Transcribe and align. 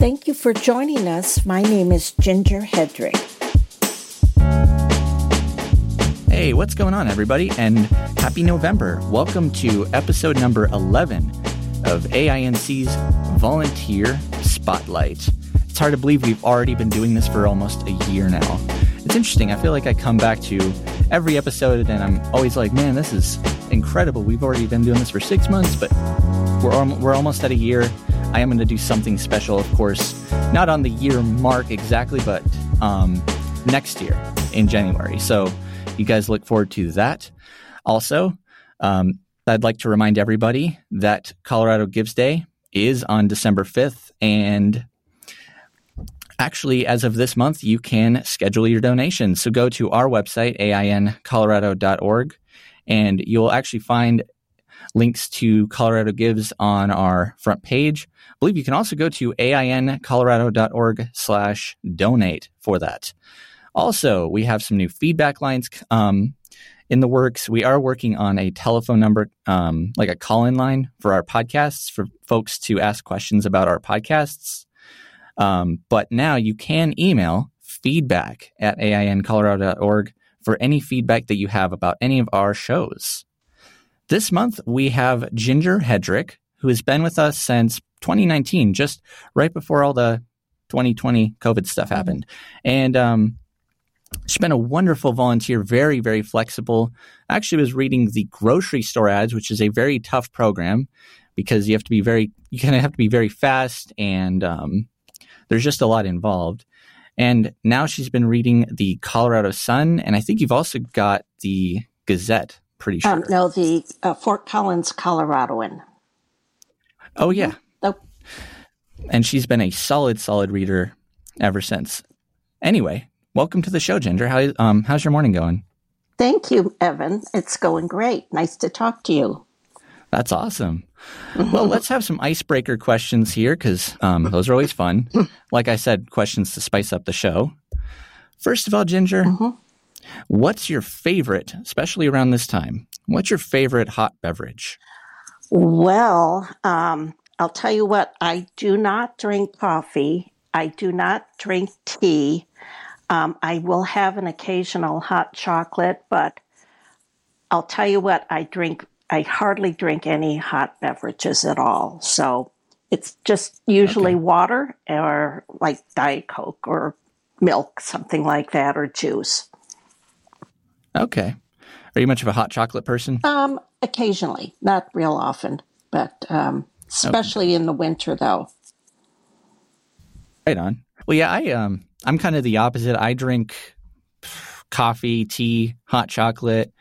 Thank 0.00 0.26
you 0.26 0.32
for 0.32 0.54
joining 0.54 1.06
us. 1.06 1.44
My 1.44 1.60
name 1.60 1.92
is 1.92 2.12
Ginger 2.12 2.60
Hedrick. 2.60 3.18
Hey, 6.30 6.54
what's 6.54 6.74
going 6.74 6.94
on, 6.94 7.06
everybody? 7.06 7.50
And 7.58 7.80
happy 8.16 8.42
November. 8.42 8.98
Welcome 9.10 9.50
to 9.50 9.86
episode 9.92 10.40
number 10.40 10.68
11 10.68 11.28
of 11.84 12.04
AINC's 12.04 12.88
Volunteer 13.38 14.18
Spotlight. 14.40 15.28
It's 15.68 15.78
hard 15.78 15.92
to 15.92 15.98
believe 15.98 16.22
we've 16.22 16.42
already 16.44 16.74
been 16.74 16.88
doing 16.88 17.12
this 17.12 17.28
for 17.28 17.46
almost 17.46 17.86
a 17.86 17.90
year 18.10 18.30
now. 18.30 18.58
It's 19.04 19.14
interesting. 19.14 19.52
I 19.52 19.56
feel 19.60 19.72
like 19.72 19.86
I 19.86 19.92
come 19.92 20.16
back 20.16 20.40
to 20.44 20.72
every 21.10 21.36
episode 21.36 21.90
and 21.90 22.02
I'm 22.02 22.34
always 22.34 22.56
like, 22.56 22.72
man, 22.72 22.94
this 22.94 23.12
is 23.12 23.38
incredible. 23.70 24.22
We've 24.22 24.42
already 24.42 24.66
been 24.66 24.82
doing 24.82 24.98
this 24.98 25.10
for 25.10 25.20
six 25.20 25.50
months, 25.50 25.76
but 25.76 25.92
we're, 26.64 26.84
we're 27.00 27.14
almost 27.14 27.44
at 27.44 27.50
a 27.50 27.54
year. 27.54 27.90
I 28.32 28.40
am 28.40 28.48
going 28.48 28.58
to 28.58 28.64
do 28.64 28.78
something 28.78 29.18
special, 29.18 29.58
of 29.58 29.70
course, 29.72 30.30
not 30.52 30.68
on 30.68 30.82
the 30.82 30.90
year 30.90 31.20
mark 31.20 31.70
exactly, 31.70 32.20
but 32.24 32.42
um, 32.80 33.20
next 33.66 34.00
year 34.00 34.16
in 34.52 34.68
January. 34.68 35.18
So 35.18 35.52
you 35.96 36.04
guys 36.04 36.28
look 36.28 36.46
forward 36.46 36.70
to 36.72 36.92
that. 36.92 37.30
Also, 37.84 38.38
um, 38.78 39.18
I'd 39.46 39.64
like 39.64 39.78
to 39.78 39.88
remind 39.88 40.16
everybody 40.16 40.78
that 40.92 41.32
Colorado 41.42 41.86
Gives 41.86 42.14
Day 42.14 42.46
is 42.72 43.02
on 43.04 43.26
December 43.26 43.64
5th. 43.64 44.12
And 44.20 44.86
actually, 46.38 46.86
as 46.86 47.02
of 47.02 47.14
this 47.14 47.36
month, 47.36 47.64
you 47.64 47.80
can 47.80 48.22
schedule 48.24 48.68
your 48.68 48.80
donation. 48.80 49.34
So 49.34 49.50
go 49.50 49.68
to 49.70 49.90
our 49.90 50.08
website, 50.08 50.58
aincolorado.org, 50.60 52.36
and 52.86 53.22
you'll 53.26 53.50
actually 53.50 53.80
find 53.80 54.22
links 54.94 55.28
to 55.28 55.66
Colorado 55.68 56.12
Gives 56.12 56.52
on 56.58 56.90
our 56.90 57.34
front 57.38 57.62
page. 57.62 58.08
I 58.30 58.34
believe 58.40 58.56
you 58.56 58.64
can 58.64 58.74
also 58.74 58.96
go 58.96 59.08
to 59.08 59.32
aincolorado.org 59.38 61.08
slash 61.12 61.76
donate 61.94 62.48
for 62.60 62.78
that. 62.78 63.12
Also, 63.74 64.26
we 64.26 64.44
have 64.44 64.62
some 64.62 64.76
new 64.76 64.88
feedback 64.88 65.40
lines 65.40 65.70
um, 65.90 66.34
in 66.88 67.00
the 67.00 67.08
works. 67.08 67.48
We 67.48 67.64
are 67.64 67.78
working 67.78 68.16
on 68.16 68.38
a 68.38 68.50
telephone 68.50 69.00
number, 69.00 69.30
um, 69.46 69.92
like 69.96 70.08
a 70.08 70.16
call 70.16 70.44
in 70.44 70.56
line 70.56 70.90
for 71.00 71.12
our 71.12 71.22
podcasts 71.22 71.90
for 71.90 72.06
folks 72.26 72.58
to 72.60 72.80
ask 72.80 73.04
questions 73.04 73.46
about 73.46 73.68
our 73.68 73.78
podcasts. 73.78 74.66
Um, 75.38 75.78
but 75.88 76.10
now 76.10 76.34
you 76.36 76.54
can 76.54 76.98
email 76.98 77.50
feedback 77.60 78.52
at 78.58 78.78
aincolorado.org 78.78 80.12
for 80.42 80.56
any 80.60 80.80
feedback 80.80 81.28
that 81.28 81.36
you 81.36 81.48
have 81.48 81.72
about 81.72 81.96
any 82.00 82.18
of 82.18 82.28
our 82.32 82.54
shows. 82.54 83.24
This 84.10 84.32
month, 84.32 84.58
we 84.66 84.88
have 84.88 85.32
Ginger 85.34 85.78
Hedrick, 85.78 86.32
who 86.56 86.66
has 86.66 86.82
been 86.82 87.04
with 87.04 87.16
us 87.16 87.38
since 87.38 87.80
2019, 88.00 88.74
just 88.74 89.00
right 89.36 89.54
before 89.54 89.84
all 89.84 89.92
the 89.92 90.20
2020 90.70 91.36
COVID 91.40 91.64
stuff 91.64 91.90
happened. 91.90 92.26
And 92.64 92.96
um, 92.96 93.38
she's 94.26 94.38
been 94.38 94.50
a 94.50 94.58
wonderful 94.58 95.12
volunteer, 95.12 95.62
very, 95.62 96.00
very 96.00 96.22
flexible. 96.22 96.90
Actually, 97.28 97.62
was 97.62 97.72
reading 97.72 98.10
the 98.10 98.24
grocery 98.24 98.82
store 98.82 99.08
ads, 99.08 99.32
which 99.32 99.48
is 99.48 99.62
a 99.62 99.68
very 99.68 100.00
tough 100.00 100.32
program 100.32 100.88
because 101.36 101.68
you 101.68 101.74
have 101.76 101.84
to 101.84 101.90
be 101.90 102.00
very, 102.00 102.32
you 102.50 102.58
kind 102.58 102.74
of 102.74 102.80
have 102.80 102.90
to 102.90 102.98
be 102.98 103.06
very 103.06 103.28
fast, 103.28 103.92
and 103.96 104.42
um, 104.42 104.88
there's 105.48 105.62
just 105.62 105.82
a 105.82 105.86
lot 105.86 106.04
involved. 106.04 106.64
And 107.16 107.54
now 107.62 107.86
she's 107.86 108.10
been 108.10 108.24
reading 108.24 108.66
the 108.72 108.96
Colorado 109.02 109.52
Sun, 109.52 110.00
and 110.00 110.16
I 110.16 110.20
think 110.20 110.40
you've 110.40 110.50
also 110.50 110.80
got 110.80 111.24
the 111.42 111.82
Gazette 112.06 112.58
pretty 112.80 112.98
sure. 112.98 113.12
Um, 113.12 113.24
no, 113.28 113.48
the 113.48 113.84
uh, 114.02 114.14
Fort 114.14 114.46
Collins, 114.46 114.92
Coloradoan. 114.92 115.82
Oh 117.16 117.30
yeah. 117.30 117.54
Oh. 117.82 117.94
And 119.08 119.24
she's 119.24 119.46
been 119.46 119.60
a 119.60 119.70
solid, 119.70 120.18
solid 120.18 120.50
reader 120.50 120.96
ever 121.40 121.60
since. 121.60 122.02
Anyway, 122.60 123.08
welcome 123.34 123.62
to 123.62 123.70
the 123.70 123.80
show, 123.80 123.98
Ginger. 124.00 124.26
How 124.26 124.52
um 124.58 124.82
how's 124.82 125.04
your 125.04 125.12
morning 125.12 125.32
going? 125.32 125.64
Thank 126.18 126.50
you, 126.50 126.74
Evan. 126.80 127.22
It's 127.32 127.56
going 127.56 127.86
great. 127.86 128.26
Nice 128.32 128.56
to 128.58 128.68
talk 128.68 129.04
to 129.04 129.12
you. 129.12 129.46
That's 130.10 130.32
awesome. 130.32 130.84
well, 131.36 131.66
let's 131.66 131.88
have 131.88 132.04
some 132.04 132.20
icebreaker 132.20 132.76
questions 132.76 133.32
here 133.32 133.54
because 133.54 133.96
um, 134.00 134.24
those 134.24 134.48
are 134.48 134.52
always 134.52 134.72
fun. 134.72 135.08
Like 135.52 135.66
I 135.66 135.74
said, 135.74 136.12
questions 136.12 136.54
to 136.54 136.60
spice 136.60 136.92
up 136.92 137.06
the 137.06 137.12
show. 137.12 137.50
First 138.38 138.68
of 138.68 138.74
all, 138.74 138.84
Ginger, 138.84 139.24
mm-hmm. 139.24 139.50
What's 140.28 140.70
your 140.70 140.80
favorite, 140.82 141.54
especially 141.62 142.06
around 142.06 142.30
this 142.30 142.46
time? 142.46 142.86
What's 143.06 143.30
your 143.30 143.38
favorite 143.38 143.88
hot 143.88 144.14
beverage? 144.22 144.78
Well, 145.50 146.48
um, 146.62 147.14
I'll 147.38 147.48
tell 147.48 147.72
you 147.72 147.86
what, 147.86 148.14
I 148.20 148.46
do 148.56 148.76
not 148.76 149.18
drink 149.18 149.58
coffee. 149.58 150.32
I 150.52 150.68
do 150.68 150.92
not 150.92 151.26
drink 151.38 151.70
tea. 151.84 152.46
Um, 153.08 153.36
I 153.42 153.58
will 153.58 153.82
have 153.82 154.18
an 154.18 154.26
occasional 154.26 155.00
hot 155.00 155.32
chocolate, 155.32 156.04
but 156.08 156.38
I'll 157.50 157.64
tell 157.64 157.86
you 157.86 157.98
what, 157.98 158.26
I 158.30 158.44
drink, 158.44 158.86
I 159.08 159.22
hardly 159.22 159.72
drink 159.72 160.06
any 160.06 160.36
hot 160.36 160.80
beverages 160.80 161.44
at 161.44 161.58
all. 161.58 162.00
So 162.00 162.52
it's 162.90 163.16
just 163.24 163.60
usually 163.66 164.14
okay. 164.14 164.22
water 164.22 164.76
or 164.88 165.44
like 165.60 165.80
Diet 165.94 166.28
Coke 166.28 166.66
or 166.66 166.94
milk, 167.40 167.80
something 167.80 168.24
like 168.24 168.52
that, 168.52 168.76
or 168.76 168.86
juice. 168.86 169.48
Okay. 170.96 171.34
Are 171.94 172.00
you 172.00 172.06
much 172.06 172.22
of 172.22 172.28
a 172.28 172.32
hot 172.32 172.50
chocolate 172.50 172.84
person? 172.84 173.20
Um, 173.24 173.60
occasionally, 173.82 174.54
not 174.60 174.88
real 174.94 175.12
often, 175.12 175.62
but 175.90 176.24
um, 176.28 176.66
especially 176.88 177.46
okay. 177.46 177.54
in 177.54 177.66
the 177.66 177.72
winter, 177.72 178.14
though. 178.14 178.48
Right 180.46 180.56
on. 180.56 180.82
Well, 181.06 181.16
yeah, 181.16 181.30
I 181.30 181.50
um, 181.50 181.84
I'm 182.04 182.18
kind 182.18 182.36
of 182.36 182.44
the 182.44 182.58
opposite. 182.58 182.96
I 182.96 183.14
drink 183.14 183.54
coffee, 184.70 185.24
tea, 185.24 185.74
hot 185.84 186.08
chocolate, 186.08 186.72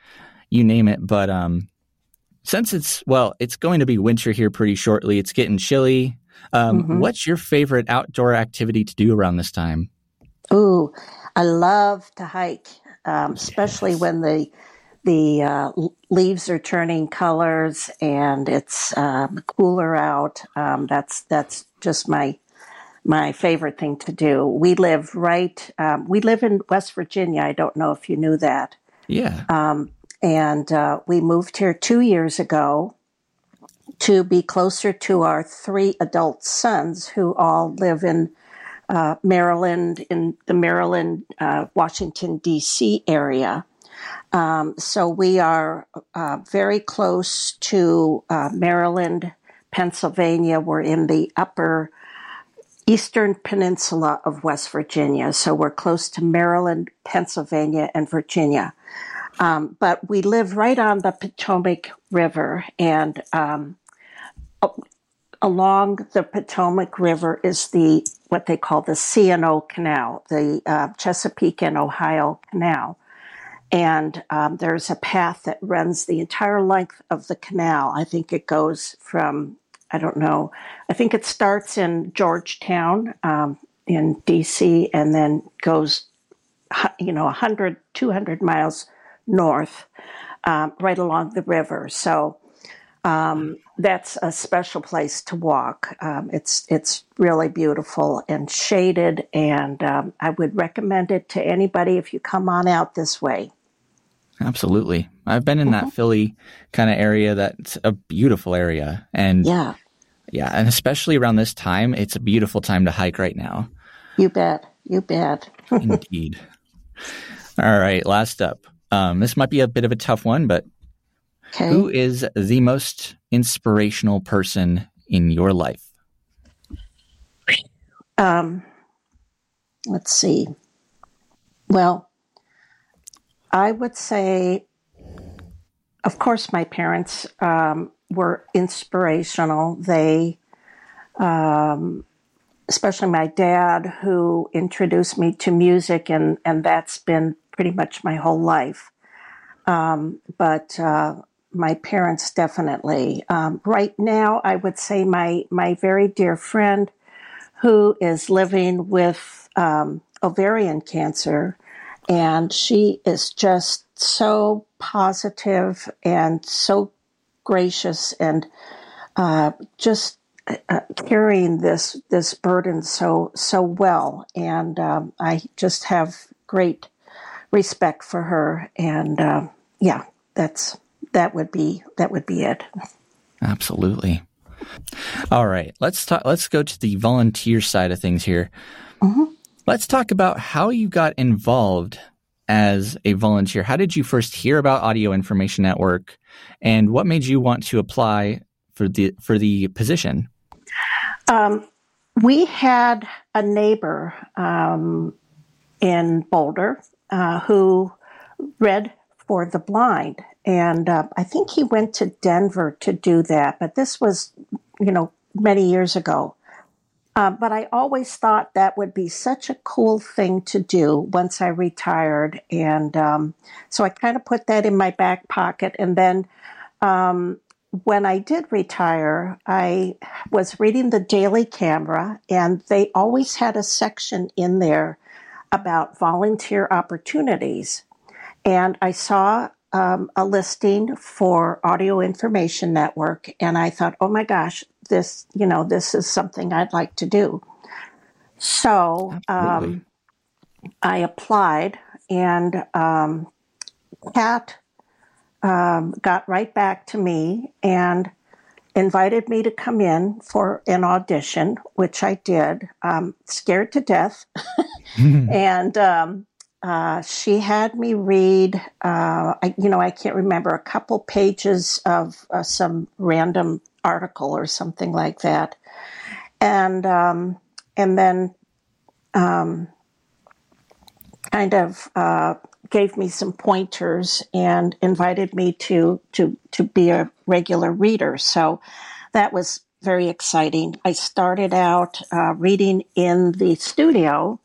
you 0.49 0.63
name 0.63 0.87
it. 0.87 1.05
But 1.05 1.29
um, 1.29 1.67
since 2.43 2.73
it's 2.73 3.03
well, 3.07 3.33
it's 3.39 3.55
going 3.55 3.79
to 3.79 3.85
be 3.85 3.97
winter 3.97 4.31
here 4.31 4.49
pretty 4.49 4.75
shortly. 4.75 5.19
It's 5.19 5.33
getting 5.33 5.57
chilly. 5.57 6.17
Um, 6.53 6.83
mm-hmm. 6.83 6.99
What's 6.99 7.27
your 7.27 7.37
favorite 7.37 7.89
outdoor 7.89 8.33
activity 8.33 8.83
to 8.85 8.95
do 8.95 9.13
around 9.13 9.37
this 9.37 9.51
time? 9.51 9.89
Ooh, 10.53 10.93
I 11.35 11.43
love 11.43 12.09
to 12.15 12.25
hike 12.25 12.67
um, 13.09 13.33
especially 13.33 13.91
yes. 13.91 13.99
when 13.99 14.21
the 14.21 14.51
the 15.05 15.41
uh, 15.41 15.71
leaves 16.09 16.49
are 16.49 16.59
turning 16.59 17.07
colors 17.07 17.89
and 18.01 18.49
it's 18.49 18.95
um, 18.97 19.39
cooler 19.47 19.95
out. 19.95 20.43
Um, 20.55 20.87
that's 20.87 21.21
that's 21.21 21.65
just 21.81 22.07
my 22.07 22.37
my 23.03 23.31
favorite 23.31 23.77
thing 23.77 23.97
to 23.97 24.11
do. 24.11 24.45
We 24.45 24.75
live 24.75 25.15
right. 25.15 25.69
Um, 25.77 26.07
we 26.07 26.19
live 26.21 26.43
in 26.43 26.61
West 26.69 26.93
Virginia. 26.93 27.41
I 27.41 27.53
don't 27.53 27.75
know 27.75 27.91
if 27.91 28.09
you 28.09 28.17
knew 28.17 28.37
that. 28.37 28.75
Yeah. 29.07 29.45
Um, 29.49 29.91
and 30.21 30.71
uh, 30.71 30.99
we 31.07 31.21
moved 31.21 31.57
here 31.57 31.73
two 31.73 32.01
years 32.01 32.39
ago 32.39 32.93
to 33.99 34.23
be 34.23 34.41
closer 34.41 34.93
to 34.93 35.23
our 35.23 35.43
three 35.43 35.95
adult 35.99 36.43
sons 36.43 37.07
who 37.07 37.33
all 37.35 37.73
live 37.75 38.03
in 38.03 38.31
uh, 38.89 39.15
Maryland, 39.23 40.05
in 40.09 40.35
the 40.47 40.53
Maryland, 40.53 41.23
uh, 41.39 41.65
Washington, 41.75 42.37
D.C. 42.37 43.03
area. 43.07 43.65
Um, 44.31 44.75
so 44.77 45.07
we 45.07 45.39
are 45.39 45.87
uh, 46.13 46.37
very 46.51 46.79
close 46.79 47.53
to 47.53 48.23
uh, 48.29 48.49
Maryland, 48.53 49.31
Pennsylvania. 49.71 50.59
We're 50.59 50.81
in 50.81 51.07
the 51.07 51.31
upper 51.37 51.91
eastern 52.87 53.35
peninsula 53.35 54.19
of 54.25 54.43
West 54.43 54.71
Virginia. 54.71 55.31
So 55.33 55.53
we're 55.53 55.69
close 55.69 56.09
to 56.11 56.23
Maryland, 56.23 56.89
Pennsylvania, 57.03 57.89
and 57.93 58.09
Virginia. 58.09 58.73
Um, 59.39 59.77
but 59.79 60.09
we 60.09 60.21
live 60.21 60.57
right 60.57 60.77
on 60.77 60.99
the 60.99 61.11
Potomac 61.11 61.91
River, 62.11 62.65
and 62.77 63.21
um, 63.31 63.77
along 65.41 66.07
the 66.13 66.23
Potomac 66.23 66.99
River 66.99 67.39
is 67.43 67.69
the 67.69 68.05
what 68.27 68.45
they 68.45 68.57
call 68.57 68.81
the 68.81 68.95
C&O 68.95 69.61
Canal, 69.61 70.23
the 70.29 70.61
uh, 70.65 70.89
Chesapeake 70.97 71.63
and 71.63 71.77
Ohio 71.77 72.39
Canal. 72.51 72.97
And 73.71 74.23
um, 74.29 74.57
there's 74.57 74.89
a 74.89 74.95
path 74.95 75.43
that 75.43 75.57
runs 75.61 76.05
the 76.05 76.19
entire 76.19 76.61
length 76.61 77.01
of 77.09 77.27
the 77.27 77.35
canal. 77.35 77.93
I 77.95 78.03
think 78.03 78.33
it 78.33 78.47
goes 78.47 78.95
from, 78.99 79.57
I 79.91 79.97
don't 79.97 80.17
know, 80.17 80.51
I 80.89 80.93
think 80.93 81.13
it 81.13 81.25
starts 81.25 81.77
in 81.77 82.11
Georgetown 82.13 83.13
um, 83.23 83.57
in 83.85 84.15
DC 84.27 84.89
and 84.93 85.13
then 85.13 85.43
goes, 85.61 86.05
you 86.99 87.11
know, 87.11 87.25
100, 87.25 87.77
200 87.93 88.41
miles 88.41 88.87
north, 89.27 89.85
um, 90.45 90.73
right 90.79 90.97
along 90.97 91.33
the 91.33 91.43
river. 91.43 91.89
So 91.89 92.37
um, 93.03 93.57
that's 93.77 94.17
a 94.21 94.31
special 94.31 94.81
place 94.81 95.21
to 95.23 95.35
walk. 95.35 95.95
Um, 96.01 96.29
it's 96.33 96.65
it's 96.69 97.05
really 97.17 97.49
beautiful 97.49 98.23
and 98.27 98.49
shaded, 98.49 99.27
and 99.33 99.81
um, 99.83 100.13
I 100.19 100.31
would 100.31 100.55
recommend 100.55 101.11
it 101.11 101.29
to 101.29 101.41
anybody 101.41 101.97
if 101.97 102.13
you 102.13 102.19
come 102.19 102.49
on 102.49 102.67
out 102.67 102.95
this 102.95 103.21
way. 103.21 103.51
Absolutely, 104.41 105.09
I've 105.25 105.45
been 105.45 105.59
in 105.59 105.69
mm-hmm. 105.69 105.85
that 105.85 105.93
Philly 105.93 106.35
kind 106.71 106.89
of 106.89 106.97
area. 106.97 107.35
That's 107.35 107.77
a 107.83 107.93
beautiful 107.93 108.55
area, 108.55 109.07
and 109.13 109.45
yeah, 109.45 109.75
Yeah, 110.31 110.51
and 110.53 110.67
especially 110.67 111.15
around 111.15 111.37
this 111.37 111.53
time, 111.53 111.93
it's 111.93 112.15
a 112.15 112.21
beautiful 112.21 112.61
time 112.61 112.85
to 112.85 112.91
hike 112.91 113.17
right 113.17 113.35
now. 113.35 113.69
You 114.17 114.29
bet. 114.29 114.65
You 114.83 115.01
bet. 115.01 115.49
Indeed. 115.71 116.39
All 117.57 117.79
right, 117.79 118.05
last 118.05 118.41
up. 118.41 118.65
Um, 118.91 119.19
this 119.19 119.37
might 119.37 119.49
be 119.49 119.59
a 119.59 119.67
bit 119.67 119.85
of 119.85 119.91
a 119.91 119.95
tough 119.95 120.25
one, 120.25 120.47
but 120.47 120.65
Okay. 121.53 121.69
who 121.69 121.89
is 121.89 122.25
the 122.35 122.61
most 122.61 123.15
inspirational 123.31 124.21
person 124.21 124.87
in 125.07 125.31
your 125.31 125.53
life? 125.53 125.83
Um, 128.17 128.63
let's 129.87 130.11
see. 130.11 130.47
Well, 131.69 132.09
I 133.51 133.71
would 133.71 133.95
say, 133.95 134.65
of 136.03 136.19
course, 136.19 136.53
my 136.53 136.65
parents 136.65 137.25
um, 137.39 137.91
were 138.09 138.45
inspirational. 138.53 139.75
They, 139.75 140.37
um, 141.19 142.05
especially 142.67 143.09
my 143.09 143.27
dad, 143.27 143.85
who 144.01 144.49
introduced 144.53 145.17
me 145.17 145.33
to 145.35 145.51
music, 145.51 146.09
and, 146.09 146.37
and 146.45 146.63
that's 146.63 146.99
been 146.99 147.35
pretty 147.51 147.71
much 147.71 148.03
my 148.03 148.15
whole 148.15 148.39
life. 148.39 148.91
Um, 149.65 150.19
but 150.37 150.79
uh, 150.79 151.21
my 151.51 151.75
parents 151.75 152.31
definitely. 152.31 153.23
Um, 153.29 153.61
right 153.65 153.97
now, 153.97 154.41
I 154.43 154.55
would 154.55 154.77
say 154.77 155.03
my 155.03 155.43
my 155.49 155.75
very 155.75 156.07
dear 156.07 156.35
friend 156.35 156.91
who 157.61 157.97
is 157.99 158.29
living 158.29 158.89
with 158.89 159.49
um, 159.55 160.01
ovarian 160.23 160.81
cancer, 160.81 161.57
and 162.07 162.53
she 162.53 163.01
is 163.05 163.31
just 163.31 163.85
so 163.99 164.65
positive 164.79 165.89
and 166.03 166.45
so 166.45 166.91
gracious 167.43 168.13
and 168.13 168.45
uh, 169.15 169.51
just 169.77 170.17
uh, 170.69 170.81
carrying 170.95 171.59
this 171.61 172.01
this 172.09 172.33
burden 172.33 172.81
so 172.81 173.31
so 173.35 173.61
well. 173.61 174.25
And 174.35 174.79
um, 174.79 175.13
I 175.19 175.41
just 175.57 175.85
have 175.85 176.15
great 176.47 176.87
respect 177.51 178.03
for 178.03 178.23
her. 178.23 178.71
And 178.75 179.19
um 179.19 179.49
yeah, 179.79 180.05
that's 180.35 180.77
that 181.13 181.33
would 181.35 181.51
be 181.51 181.83
that 181.97 182.11
would 182.11 182.25
be 182.25 182.43
it. 182.43 182.63
Absolutely. 183.41 184.21
All 185.31 185.47
right, 185.47 185.73
let's 185.79 186.05
talk. 186.05 186.23
Let's 186.25 186.47
go 186.47 186.63
to 186.63 186.79
the 186.79 186.95
volunteer 186.95 187.61
side 187.61 187.91
of 187.91 187.99
things 187.99 188.23
here. 188.23 188.51
Let's 189.65 189.87
talk 189.87 190.11
about 190.11 190.39
how 190.39 190.69
you 190.69 190.89
got 190.89 191.13
involved 191.17 191.99
as 192.47 192.97
a 193.05 193.13
volunteer. 193.13 193.63
How 193.63 193.77
did 193.77 193.95
you 193.95 194.03
first 194.03 194.35
hear 194.35 194.57
about 194.57 194.81
Audio 194.81 195.13
Information 195.13 195.61
Network, 195.63 196.17
and 196.61 196.89
what 196.89 197.05
made 197.05 197.23
you 197.23 197.39
want 197.39 197.65
to 197.67 197.79
apply 197.79 198.41
for 198.73 198.89
the 198.89 199.13
for 199.21 199.37
the 199.37 199.67
position? 199.69 200.27
Um, 201.27 201.67
we 202.21 202.45
had 202.45 203.07
a 203.35 203.41
neighbor 203.41 204.13
um, 204.35 205.13
in 205.79 206.21
Boulder 206.31 206.81
uh, 207.11 207.39
who 207.41 207.91
read 208.59 208.91
for 209.29 209.45
the 209.45 209.59
blind, 209.59 210.25
and 210.43 210.89
uh, 210.89 211.03
I 211.15 211.23
think 211.23 211.51
he 211.51 211.63
went 211.63 211.93
to 211.93 212.07
Denver 212.07 212.75
to 212.79 212.91
do 212.91 213.21
that. 213.21 213.59
But 213.59 213.75
this 213.75 214.01
was, 214.01 214.33
you 214.79 214.91
know, 214.91 215.11
many 215.35 215.69
years 215.69 215.95
ago. 215.95 216.33
Uh, 217.15 217.29
but 217.29 217.51
I 217.51 217.67
always 217.71 218.15
thought 218.15 218.55
that 218.55 218.75
would 218.75 218.91
be 218.91 219.07
such 219.07 219.51
a 219.51 219.59
cool 219.63 219.99
thing 219.99 220.41
to 220.43 220.59
do 220.59 220.97
once 220.97 221.41
I 221.41 221.49
retired, 221.49 222.41
and 222.49 222.97
um, 222.97 223.35
so 223.69 223.83
I 223.83 223.89
kind 223.89 224.17
of 224.17 224.25
put 224.25 224.47
that 224.47 224.65
in 224.65 224.75
my 224.75 224.89
back 224.89 225.27
pocket. 225.27 225.75
And 225.77 225.95
then 225.95 226.25
um, 226.81 227.39
when 227.83 228.07
I 228.07 228.17
did 228.17 228.45
retire, 228.49 229.37
I 229.45 229.95
was 230.31 230.59
reading 230.59 230.89
the 230.89 230.99
Daily 230.99 231.45
Camera, 231.45 232.19
and 232.31 232.61
they 232.61 232.89
always 232.95 233.35
had 233.35 233.55
a 233.55 233.61
section 233.61 234.31
in 234.35 234.57
there 234.57 234.97
about 235.51 235.99
volunteer 235.99 236.67
opportunities. 236.71 237.83
And 238.45 238.77
I 238.81 238.91
saw 238.91 239.49
um, 239.73 240.09
a 240.15 240.25
listing 240.25 240.95
for 240.95 241.59
Audio 241.63 242.01
Information 242.01 242.73
Network, 242.73 243.31
and 243.39 243.57
I 243.57 243.69
thought, 243.69 243.95
oh 244.01 244.09
my 244.09 244.23
gosh, 244.23 244.63
this, 244.89 245.27
you 245.35 245.45
know, 245.45 245.63
this 245.63 245.93
is 245.93 246.07
something 246.07 246.51
I'd 246.51 246.73
like 246.73 246.95
to 246.95 247.05
do. 247.05 247.41
So 248.37 249.19
um, 249.27 249.85
I 250.81 250.99
applied, 250.99 251.77
and 252.09 252.65
um, 252.73 253.27
Kat 254.13 254.57
um, 255.43 255.93
got 256.01 256.27
right 256.27 256.53
back 256.53 256.87
to 256.87 256.97
me 256.97 257.53
and 257.61 258.09
invited 258.75 259.27
me 259.29 259.43
to 259.43 259.51
come 259.51 259.81
in 259.81 260.19
for 260.21 260.63
an 260.67 260.83
audition, 260.83 261.57
which 261.75 262.01
I 262.01 262.15
did, 262.15 262.67
um, 262.81 263.13
scared 263.25 263.71
to 263.73 263.81
death. 263.81 264.25
and 264.97 265.77
um, 265.77 266.25
uh, 266.61 267.01
she 267.01 267.39
had 267.39 267.75
me 267.75 267.93
read, 267.93 268.55
uh, 268.83 269.33
I, 269.41 269.55
you 269.57 269.69
know, 269.69 269.79
I 269.79 269.91
can't 269.91 270.15
remember, 270.15 270.49
a 270.49 270.59
couple 270.59 270.99
pages 270.99 271.81
of 271.85 272.25
uh, 272.31 272.43
some 272.43 272.87
random 272.97 273.61
article 273.83 274.31
or 274.35 274.45
something 274.45 274.91
like 274.91 275.19
that. 275.21 275.55
And, 276.41 276.85
um, 276.85 277.37
and 277.77 277.97
then 277.97 278.35
um, 279.13 279.69
kind 281.31 281.53
of 281.53 281.89
uh, 281.95 282.35
gave 282.69 282.97
me 282.97 283.07
some 283.07 283.33
pointers 283.33 284.23
and 284.33 284.75
invited 284.81 285.33
me 285.33 285.53
to 285.53 285.99
to 286.13 286.37
to 286.51 286.63
be 286.63 286.89
a 286.89 287.09
regular 287.25 287.71
reader. 287.71 288.17
So 288.17 288.61
that 289.13 289.33
was 289.33 289.61
very 289.81 290.09
exciting. 290.09 290.75
I 290.83 290.91
started 290.91 291.53
out 291.53 292.01
uh, 292.11 292.33
reading 292.33 292.83
in 292.95 293.31
the 293.33 293.55
studio, 293.55 294.39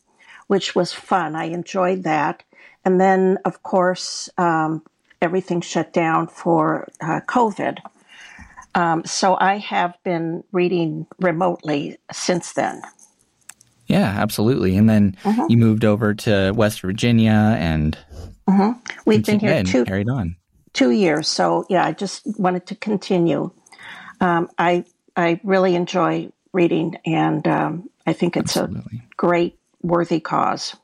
which 0.47 0.75
was 0.75 0.93
fun. 0.93 1.37
I 1.37 1.45
enjoyed 1.47 2.03
that, 2.05 2.43
and 2.85 3.01
then 3.01 3.39
of 3.45 3.63
course 3.63 4.29
um, 4.39 4.83
everything 5.23 5.61
shut 5.61 5.93
down 5.93 6.27
for 6.29 6.89
uh, 7.01 7.21
COVID. 7.29 7.79
Um, 8.75 9.05
so 9.05 9.37
I 9.41 9.59
have 9.59 9.95
been 10.05 10.43
reading 10.53 11.07
remotely 11.21 11.97
since 12.13 12.53
then. 12.55 12.83
Yeah, 13.87 14.15
absolutely. 14.19 14.77
And 14.77 14.89
then 14.89 15.17
you 15.49 15.57
moved 15.57 15.85
over 15.85 16.15
to 16.15 16.53
West 16.57 16.81
Virginia 16.81 17.57
and 17.59 17.97
We've 19.07 19.25
been 19.25 19.41
here 19.41 19.63
two 19.63 19.85
carried 19.85 20.09
on. 20.09 20.37
two 20.73 20.91
years. 20.91 21.29
So 21.29 21.67
yeah, 21.69 21.85
I 21.85 21.93
just 21.93 22.23
wanted 22.39 22.67
to 22.67 22.75
continue. 22.75 23.51
Um, 24.21 24.49
I 24.59 24.85
I 25.17 25.41
really 25.45 25.75
enjoy 25.77 26.31
reading, 26.53 26.97
and 27.05 27.47
um, 27.47 27.91
I 28.07 28.13
think 28.13 28.37
it's 28.37 28.57
Absolutely. 28.57 28.99
a 28.99 29.15
great, 29.17 29.59
worthy 29.85 30.19
cause. 30.19 30.75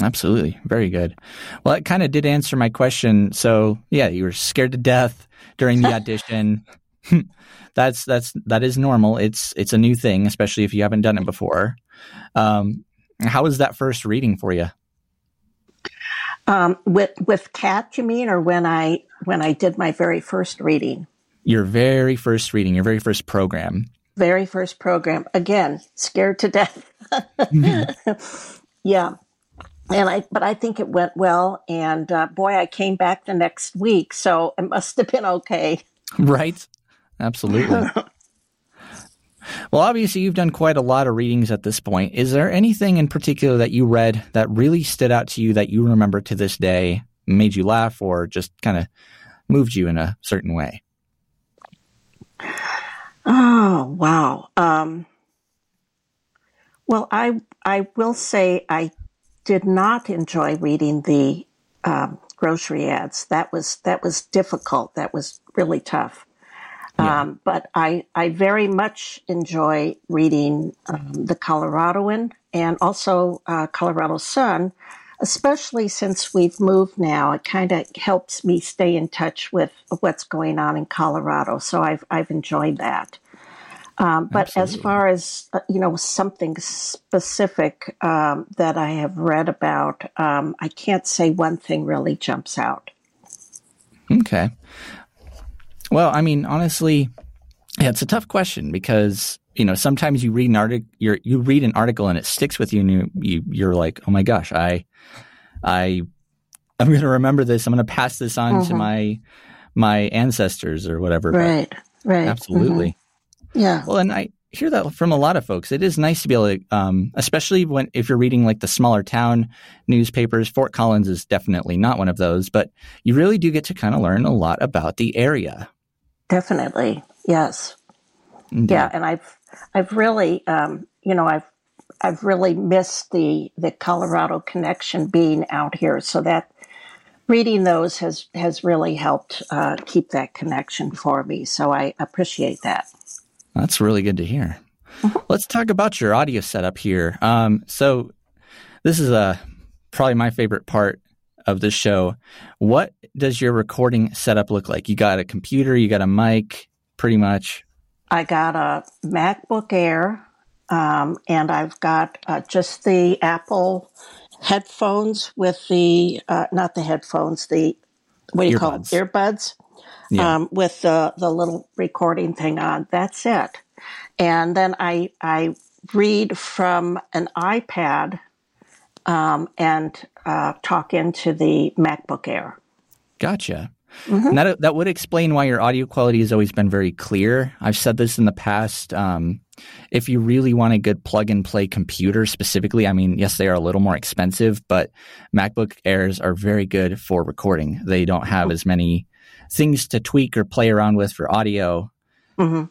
Absolutely. 0.00 0.58
Very 0.64 0.88
good. 0.88 1.18
Well, 1.64 1.74
it 1.74 1.84
kind 1.84 2.02
of 2.02 2.10
did 2.10 2.24
answer 2.24 2.56
my 2.56 2.68
question. 2.68 3.32
So, 3.32 3.78
yeah, 3.90 4.08
you 4.08 4.24
were 4.24 4.32
scared 4.32 4.72
to 4.72 4.78
death 4.78 5.28
during 5.58 5.82
the 5.82 5.92
audition. 5.94 6.64
that's 7.74 8.04
that's 8.04 8.32
that 8.46 8.62
is 8.62 8.78
normal. 8.78 9.16
It's 9.16 9.52
it's 9.56 9.72
a 9.72 9.78
new 9.78 9.94
thing, 9.94 10.26
especially 10.26 10.64
if 10.64 10.72
you 10.72 10.82
haven't 10.82 11.02
done 11.02 11.18
it 11.18 11.26
before. 11.26 11.76
Um, 12.34 12.84
how 13.20 13.42
was 13.42 13.58
that 13.58 13.76
first 13.76 14.04
reading 14.04 14.36
for 14.36 14.52
you? 14.52 14.66
Um, 16.46 16.78
with 16.86 17.12
with 17.26 17.52
Cat, 17.52 17.96
you 17.98 18.04
mean, 18.04 18.28
or 18.28 18.40
when 18.40 18.66
I 18.66 19.04
when 19.24 19.42
I 19.42 19.52
did 19.52 19.78
my 19.78 19.92
very 19.92 20.20
first 20.20 20.60
reading, 20.60 21.06
Your 21.44 21.64
very 21.64 22.16
first 22.16 22.54
reading, 22.54 22.74
your 22.74 22.84
very 22.84 22.98
first 22.98 23.26
program. 23.26 23.86
Very 24.16 24.46
first 24.46 24.78
program. 24.78 25.26
Again, 25.34 25.80
scared 25.94 26.38
to 26.40 26.48
death. 26.48 26.92
yeah. 28.84 29.14
And 29.90 30.08
I, 30.08 30.24
but 30.30 30.42
I 30.42 30.54
think 30.54 30.80
it 30.80 30.88
went 30.88 31.16
well. 31.16 31.62
And 31.68 32.10
uh, 32.10 32.28
boy, 32.28 32.54
I 32.54 32.66
came 32.66 32.96
back 32.96 33.24
the 33.24 33.34
next 33.34 33.76
week, 33.76 34.12
so 34.14 34.54
it 34.58 34.62
must 34.62 34.96
have 34.96 35.08
been 35.08 35.24
okay. 35.24 35.80
Right? 36.18 36.66
Absolutely. 37.20 37.88
well, 39.70 39.82
obviously, 39.82 40.22
you've 40.22 40.34
done 40.34 40.50
quite 40.50 40.76
a 40.76 40.82
lot 40.82 41.06
of 41.06 41.14
readings 41.14 41.50
at 41.50 41.62
this 41.62 41.80
point. 41.80 42.14
Is 42.14 42.32
there 42.32 42.50
anything 42.50 42.96
in 42.96 43.08
particular 43.08 43.58
that 43.58 43.70
you 43.70 43.86
read 43.86 44.24
that 44.32 44.50
really 44.50 44.82
stood 44.82 45.10
out 45.10 45.28
to 45.28 45.42
you 45.42 45.52
that 45.54 45.68
you 45.68 45.86
remember 45.86 46.20
to 46.22 46.34
this 46.34 46.56
day, 46.56 47.02
made 47.26 47.54
you 47.54 47.64
laugh, 47.64 48.00
or 48.00 48.26
just 48.26 48.52
kind 48.62 48.78
of 48.78 48.86
moved 49.48 49.74
you 49.74 49.88
in 49.88 49.98
a 49.98 50.16
certain 50.22 50.54
way? 50.54 50.82
Oh 53.24 53.94
wow. 53.98 54.48
Um, 54.56 55.06
well, 56.86 57.08
I 57.10 57.40
I 57.64 57.86
will 57.96 58.14
say 58.14 58.64
I 58.68 58.90
did 59.44 59.64
not 59.64 60.10
enjoy 60.10 60.56
reading 60.56 61.02
the 61.02 61.46
um, 61.84 62.18
grocery 62.36 62.88
ads. 62.88 63.26
That 63.26 63.52
was 63.52 63.76
that 63.84 64.02
was 64.02 64.22
difficult. 64.22 64.94
That 64.94 65.14
was 65.14 65.40
really 65.56 65.80
tough. 65.80 66.26
Um, 66.98 67.40
but 67.44 67.70
I 67.74 68.06
I 68.14 68.28
very 68.28 68.68
much 68.68 69.20
enjoy 69.26 69.96
reading 70.08 70.76
um, 70.86 71.12
the 71.12 71.34
Coloradoan 71.34 72.32
and 72.52 72.76
also 72.80 73.42
uh, 73.46 73.66
Colorado 73.66 74.18
Sun, 74.18 74.72
especially 75.22 75.88
since 75.88 76.34
we've 76.34 76.60
moved 76.60 76.98
now. 76.98 77.32
It 77.32 77.44
kind 77.44 77.72
of 77.72 77.86
helps 77.96 78.44
me 78.44 78.60
stay 78.60 78.96
in 78.96 79.08
touch 79.08 79.52
with 79.52 79.70
what's 80.00 80.24
going 80.24 80.58
on 80.58 80.76
in 80.76 80.84
Colorado. 80.84 81.58
So 81.58 81.80
I've 81.80 82.04
I've 82.10 82.30
enjoyed 82.30 82.78
that. 82.78 83.18
Um, 83.98 84.26
but 84.26 84.48
Absolutely. 84.48 84.74
as 84.74 84.82
far 84.82 85.08
as 85.08 85.48
uh, 85.52 85.60
you 85.68 85.78
know, 85.78 85.96
something 85.96 86.56
specific 86.56 87.96
um, 88.00 88.46
that 88.56 88.76
I 88.76 88.90
have 88.90 89.16
read 89.16 89.48
about, 89.48 90.10
um, 90.16 90.56
I 90.60 90.68
can't 90.68 91.06
say 91.06 91.30
one 91.30 91.56
thing 91.56 91.84
really 91.84 92.16
jumps 92.16 92.58
out. 92.58 92.90
Okay. 94.10 94.50
Well, 95.90 96.10
I 96.12 96.20
mean, 96.20 96.46
honestly, 96.46 97.10
yeah, 97.78 97.90
it's 97.90 98.02
a 98.02 98.06
tough 98.06 98.26
question 98.26 98.72
because 98.72 99.38
you 99.54 99.64
know 99.64 99.74
sometimes 99.74 100.22
you 100.24 100.32
read 100.32 100.48
an 100.50 100.56
article, 100.56 100.86
you 100.98 101.40
read 101.40 101.64
an 101.64 101.72
article 101.74 102.08
and 102.08 102.18
it 102.18 102.26
sticks 102.26 102.58
with 102.58 102.72
you, 102.72 102.80
and 102.80 102.90
you, 102.90 103.10
you 103.14 103.42
you're 103.50 103.74
like, 103.74 104.00
oh 104.06 104.10
my 104.10 104.22
gosh, 104.22 104.52
I, 104.52 104.84
I, 105.62 106.02
I'm 106.80 106.88
going 106.88 107.00
to 107.00 107.08
remember 107.08 107.44
this. 107.44 107.66
I'm 107.66 107.72
going 107.74 107.84
to 107.86 107.92
pass 107.92 108.18
this 108.18 108.38
on 108.38 108.64
to 108.66 108.74
my 108.74 109.20
my 109.74 109.98
ancestors 109.98 110.86
or 110.88 111.00
whatever. 111.00 111.32
But 111.32 111.38
Right, 111.38 111.72
right. 112.04 112.28
absolutely. 112.28 112.96
Mhm. 113.54 113.60
Yeah. 113.60 113.84
Well, 113.86 113.98
and 113.98 114.12
I 114.12 114.30
hear 114.50 114.68
that 114.70 114.92
from 114.92 115.12
a 115.12 115.16
lot 115.16 115.36
of 115.36 115.46
folks. 115.46 115.72
It 115.72 115.82
is 115.82 115.98
nice 115.98 116.22
to 116.22 116.28
be 116.28 116.34
able 116.34 116.56
to, 116.56 116.60
um, 116.70 117.10
especially 117.14 117.64
when 117.64 117.88
if 117.94 118.08
you're 118.08 118.18
reading 118.18 118.44
like 118.44 118.60
the 118.60 118.68
smaller 118.68 119.02
town 119.02 119.48
newspapers. 119.88 120.48
Fort 120.48 120.72
Collins 120.72 121.08
is 121.08 121.24
definitely 121.24 121.76
not 121.76 121.96
one 121.98 122.08
of 122.08 122.16
those, 122.18 122.50
but 122.50 122.70
you 123.04 123.14
really 123.14 123.38
do 123.38 123.50
get 123.50 123.64
to 123.64 123.74
kind 123.74 123.94
of 123.94 124.00
learn 124.02 124.24
a 124.26 124.32
lot 124.32 124.58
about 124.62 124.96
the 124.98 125.16
area. 125.16 125.68
Definitely. 126.28 127.02
Yes. 127.26 127.76
Indeed. 128.50 128.74
Yeah, 128.74 128.90
and 128.92 129.04
I've 129.04 129.38
I've 129.74 129.92
really 129.92 130.46
um, 130.46 130.86
you 131.02 131.14
know 131.14 131.26
I've 131.26 131.44
I've 132.00 132.22
really 132.22 132.54
missed 132.54 133.10
the 133.10 133.50
the 133.56 133.70
Colorado 133.70 134.40
connection 134.40 135.06
being 135.06 135.46
out 135.50 135.76
here, 135.76 136.00
so 136.00 136.20
that 136.22 136.50
reading 137.28 137.64
those 137.64 137.98
has 137.98 138.26
has 138.34 138.64
really 138.64 138.94
helped 138.94 139.42
uh, 139.50 139.76
keep 139.86 140.10
that 140.10 140.34
connection 140.34 140.90
for 140.92 141.22
me. 141.24 141.44
So 141.44 141.72
I 141.72 141.94
appreciate 141.98 142.58
that. 142.62 142.86
That's 143.54 143.80
really 143.80 144.02
good 144.02 144.16
to 144.16 144.24
hear. 144.24 144.58
Let's 145.28 145.46
talk 145.46 145.70
about 145.70 146.00
your 146.00 146.14
audio 146.14 146.40
setup 146.40 146.78
here. 146.78 147.18
Um, 147.22 147.64
so 147.66 148.10
this 148.84 148.98
is 148.98 149.10
a 149.10 149.40
probably 149.90 150.14
my 150.14 150.30
favorite 150.30 150.66
part 150.66 151.00
of 151.46 151.60
the 151.60 151.70
show. 151.70 152.16
What 152.58 152.92
does 153.16 153.40
your 153.40 153.52
recording 153.52 154.14
setup 154.14 154.50
look 154.50 154.68
like? 154.68 154.88
You 154.88 154.96
got 154.96 155.18
a 155.18 155.24
computer, 155.24 155.76
you 155.76 155.88
got 155.88 156.00
a 156.00 156.06
mic, 156.06 156.68
pretty 156.96 157.16
much. 157.16 157.64
I 158.12 158.24
got 158.24 158.54
a 158.54 158.84
MacBook 159.02 159.72
Air, 159.72 160.22
um, 160.68 161.16
and 161.26 161.50
I've 161.50 161.80
got 161.80 162.18
uh, 162.26 162.42
just 162.42 162.84
the 162.84 163.20
Apple 163.22 163.90
headphones 164.42 165.32
with 165.34 165.66
the 165.68 166.20
uh, 166.28 166.46
not 166.52 166.74
the 166.74 166.82
headphones, 166.82 167.46
the 167.46 167.74
what 168.34 168.44
do 168.44 168.50
you 168.50 168.58
call 168.58 168.74
it? 168.74 168.82
Earbuds. 168.82 169.10
Earbuds. 169.12 169.54
Yeah. 170.10 170.34
um, 170.34 170.48
with 170.52 170.82
the, 170.82 171.14
the 171.16 171.30
little 171.30 171.70
recording 171.76 172.34
thing 172.34 172.58
on. 172.58 172.86
That's 172.90 173.24
it. 173.24 173.62
And 174.18 174.54
then 174.54 174.76
I 174.78 175.10
I 175.22 175.54
read 175.94 176.36
from 176.36 177.00
an 177.14 177.30
iPad 177.34 178.20
um, 179.06 179.48
and 179.56 180.06
uh, 180.26 180.52
talk 180.62 180.92
into 180.92 181.32
the 181.32 181.72
MacBook 181.78 182.28
Air. 182.28 182.58
Gotcha. 183.18 183.70
And 184.08 184.36
that 184.38 184.60
that 184.60 184.74
would 184.74 184.88
explain 184.88 185.34
why 185.34 185.44
your 185.44 185.60
audio 185.60 185.86
quality 185.86 186.20
has 186.20 186.32
always 186.32 186.52
been 186.52 186.68
very 186.70 186.92
clear. 186.92 187.52
I've 187.60 187.76
said 187.76 187.96
this 187.96 188.18
in 188.18 188.24
the 188.24 188.32
past. 188.32 188.92
Um, 188.92 189.40
if 189.90 190.08
you 190.08 190.18
really 190.18 190.54
want 190.54 190.74
a 190.74 190.78
good 190.78 191.04
plug 191.04 191.30
and 191.30 191.44
play 191.44 191.66
computer 191.66 192.26
specifically, 192.26 192.86
I 192.86 192.92
mean, 192.92 193.18
yes, 193.18 193.36
they 193.36 193.48
are 193.48 193.54
a 193.54 193.60
little 193.60 193.80
more 193.80 193.96
expensive, 193.96 194.66
but 194.66 194.90
MacBook 195.36 195.76
Airs 195.84 196.20
are 196.20 196.34
very 196.34 196.66
good 196.66 197.00
for 197.00 197.22
recording. 197.22 197.80
They 197.84 198.04
don't 198.04 198.26
have 198.26 198.50
as 198.50 198.66
many 198.66 199.06
things 199.50 199.86
to 199.88 200.00
tweak 200.00 200.36
or 200.36 200.44
play 200.44 200.70
around 200.70 200.96
with 200.96 201.12
for 201.12 201.32
audio. 201.32 201.90
hmm 202.38 202.64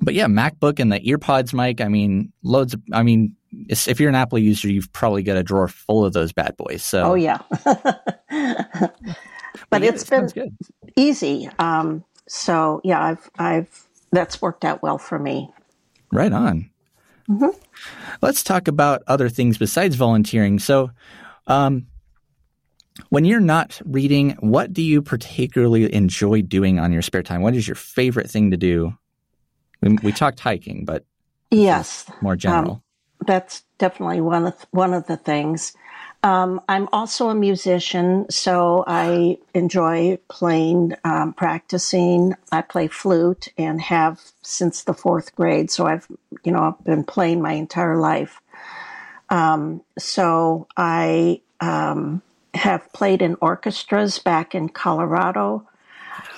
But 0.00 0.14
yeah, 0.14 0.26
MacBook 0.26 0.80
and 0.80 0.90
the 0.90 1.00
EarPods 1.00 1.52
mic, 1.52 1.80
I 1.80 1.88
mean, 1.88 2.32
loads 2.42 2.74
of, 2.74 2.82
I 2.92 3.02
mean, 3.02 3.36
if 3.68 4.00
you're 4.00 4.08
an 4.08 4.14
Apple 4.14 4.38
user, 4.38 4.68
you've 4.68 4.92
probably 4.92 5.22
got 5.22 5.36
a 5.36 5.42
drawer 5.42 5.68
full 5.68 6.04
of 6.04 6.14
those 6.14 6.32
bad 6.32 6.56
boys. 6.56 6.82
So, 6.82 7.12
Oh 7.12 7.14
yeah. 7.14 7.38
but 9.72 9.82
yeah, 9.82 9.90
it's 9.90 10.02
it 10.04 10.10
been 10.10 10.26
good. 10.26 10.56
easy. 10.96 11.48
Um, 11.58 12.04
so 12.28 12.80
yeah, 12.84 13.02
I've 13.02 13.30
I've 13.38 13.88
that's 14.12 14.40
worked 14.40 14.64
out 14.64 14.82
well 14.82 14.98
for 14.98 15.18
me. 15.18 15.50
Right 16.12 16.32
on. 16.32 16.70
Mhm. 17.28 17.54
Let's 18.20 18.42
talk 18.44 18.68
about 18.68 19.02
other 19.06 19.28
things 19.28 19.58
besides 19.58 19.96
volunteering. 19.96 20.58
So, 20.58 20.90
um, 21.46 21.86
when 23.08 23.24
you're 23.24 23.40
not 23.40 23.80
reading, 23.84 24.36
what 24.40 24.72
do 24.72 24.82
you 24.82 25.00
particularly 25.02 25.92
enjoy 25.94 26.42
doing 26.42 26.78
on 26.78 26.92
your 26.92 27.02
spare 27.02 27.22
time? 27.22 27.40
What 27.42 27.54
is 27.54 27.66
your 27.66 27.74
favorite 27.74 28.30
thing 28.30 28.50
to 28.50 28.56
do? 28.56 28.94
We, 29.80 29.96
we 30.02 30.12
talked 30.12 30.40
hiking, 30.40 30.84
but 30.84 31.04
Yes, 31.50 32.06
more 32.22 32.36
general. 32.36 32.82
that's 33.26 33.62
definitely 33.78 34.20
one 34.20 34.46
of 34.46 34.66
one 34.70 34.94
of 34.94 35.06
the 35.06 35.16
things. 35.16 35.74
Um, 36.24 36.60
I'm 36.68 36.88
also 36.92 37.30
a 37.30 37.34
musician, 37.34 38.26
so 38.30 38.84
I 38.86 39.38
enjoy 39.54 40.18
playing, 40.28 40.94
um, 41.04 41.32
practicing. 41.32 42.34
I 42.52 42.62
play 42.62 42.86
flute 42.86 43.48
and 43.58 43.80
have 43.80 44.20
since 44.40 44.84
the 44.84 44.94
fourth 44.94 45.34
grade, 45.34 45.70
so 45.70 45.86
I've 45.86 46.06
you 46.44 46.52
know 46.52 46.62
I've 46.62 46.84
been 46.84 47.02
playing 47.02 47.42
my 47.42 47.54
entire 47.54 47.96
life. 47.96 48.40
Um, 49.30 49.82
so 49.98 50.68
I 50.76 51.40
um, 51.60 52.22
have 52.54 52.92
played 52.92 53.20
in 53.20 53.36
orchestras 53.40 54.20
back 54.20 54.54
in 54.54 54.68
Colorado. 54.68 55.66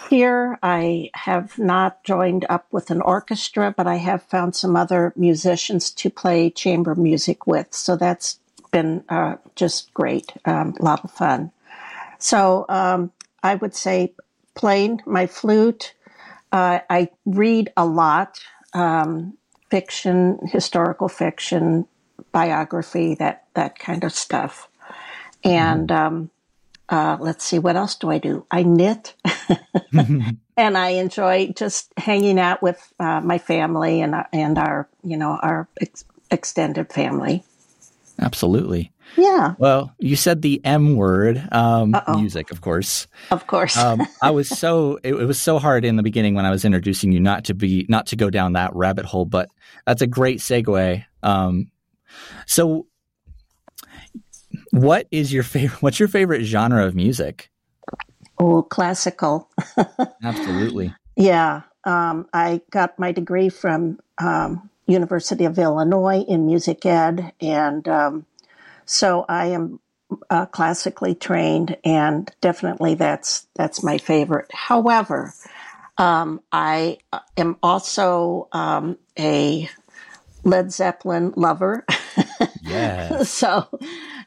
Here, 0.08 0.58
I 0.62 1.10
have 1.14 1.58
not 1.58 2.04
joined 2.04 2.46
up 2.48 2.66
with 2.70 2.90
an 2.90 3.02
orchestra, 3.02 3.74
but 3.76 3.86
I 3.86 3.96
have 3.96 4.22
found 4.22 4.54
some 4.54 4.76
other 4.76 5.12
musicians 5.16 5.90
to 5.90 6.08
play 6.08 6.50
chamber 6.50 6.94
music 6.94 7.46
with. 7.46 7.74
So 7.74 7.96
that's 7.96 8.38
been 8.74 9.04
uh, 9.08 9.36
just 9.54 9.94
great, 9.94 10.32
um, 10.44 10.74
a 10.80 10.84
lot 10.84 11.04
of 11.04 11.10
fun. 11.12 11.52
So 12.18 12.66
um, 12.68 13.12
I 13.40 13.54
would 13.54 13.74
say 13.74 14.14
playing 14.54 15.00
my 15.06 15.26
flute. 15.28 15.94
Uh, 16.50 16.80
I 16.90 17.08
read 17.24 17.72
a 17.76 17.86
lot, 17.86 18.40
um, 18.72 19.38
fiction, 19.70 20.40
historical 20.50 21.08
fiction, 21.08 21.86
biography, 22.32 23.14
that 23.14 23.44
that 23.54 23.78
kind 23.78 24.02
of 24.02 24.12
stuff. 24.12 24.68
And 25.44 25.92
um, 25.92 26.30
uh, 26.88 27.16
let's 27.20 27.44
see, 27.44 27.60
what 27.60 27.76
else 27.76 27.94
do 27.94 28.10
I 28.10 28.18
do? 28.18 28.44
I 28.50 28.64
knit, 28.64 29.14
and 30.56 30.78
I 30.78 30.88
enjoy 30.88 31.52
just 31.54 31.92
hanging 31.96 32.40
out 32.40 32.60
with 32.60 32.92
uh, 32.98 33.20
my 33.20 33.38
family 33.38 34.00
and 34.00 34.16
and 34.32 34.58
our 34.58 34.88
you 35.04 35.16
know 35.16 35.38
our 35.40 35.68
ex- 35.80 36.04
extended 36.32 36.92
family. 36.92 37.44
Absolutely. 38.24 38.90
Yeah, 39.16 39.54
Well, 39.58 39.94
you 39.98 40.16
said 40.16 40.42
the 40.42 40.64
M 40.64 40.96
word, 40.96 41.46
um, 41.52 41.94
music, 42.16 42.50
of 42.50 42.62
course. 42.62 43.06
of 43.30 43.46
course. 43.46 43.76
um, 43.76 44.00
I 44.22 44.30
was 44.30 44.48
so 44.58 44.98
it, 45.04 45.14
it 45.14 45.26
was 45.26 45.40
so 45.40 45.58
hard 45.58 45.84
in 45.84 45.96
the 45.96 46.02
beginning 46.02 46.34
when 46.34 46.46
I 46.46 46.50
was 46.50 46.64
introducing 46.64 47.12
you 47.12 47.20
not 47.20 47.44
to 47.44 47.54
be 47.54 47.86
not 47.88 48.06
to 48.06 48.16
go 48.16 48.30
down 48.30 48.54
that 48.54 48.74
rabbit 48.74 49.04
hole, 49.04 49.26
but 49.26 49.50
that's 49.86 50.02
a 50.02 50.06
great 50.06 50.38
segue. 50.38 51.04
Um, 51.22 51.70
so, 52.46 52.86
what 54.70 55.06
is 55.10 55.32
your 55.32 55.42
favorite? 55.42 55.80
What's 55.82 56.00
your 56.00 56.08
favorite 56.08 56.44
genre 56.44 56.84
of 56.84 56.94
music? 56.94 57.50
oh, 58.38 58.62
classical. 58.62 59.50
Absolutely. 60.24 60.94
Yeah, 61.16 61.62
um, 61.84 62.26
I 62.32 62.60
got 62.70 62.98
my 62.98 63.12
degree 63.12 63.48
from 63.48 64.00
um, 64.18 64.70
University 64.86 65.44
of 65.44 65.58
Illinois 65.58 66.24
in 66.26 66.46
music 66.46 66.84
ed, 66.86 67.32
and 67.40 67.86
um, 67.88 68.26
so 68.84 69.24
I 69.28 69.46
am 69.46 69.80
uh, 70.30 70.46
classically 70.46 71.14
trained, 71.14 71.76
and 71.84 72.30
definitely 72.40 72.94
that's 72.94 73.46
that's 73.54 73.82
my 73.82 73.98
favorite. 73.98 74.50
However, 74.52 75.32
um, 75.96 76.40
I 76.52 76.98
am 77.36 77.56
also 77.62 78.48
um, 78.52 78.98
a 79.18 79.68
Led 80.44 80.72
Zeppelin 80.72 81.32
lover, 81.36 81.86
Yes. 82.62 83.30
so 83.30 83.66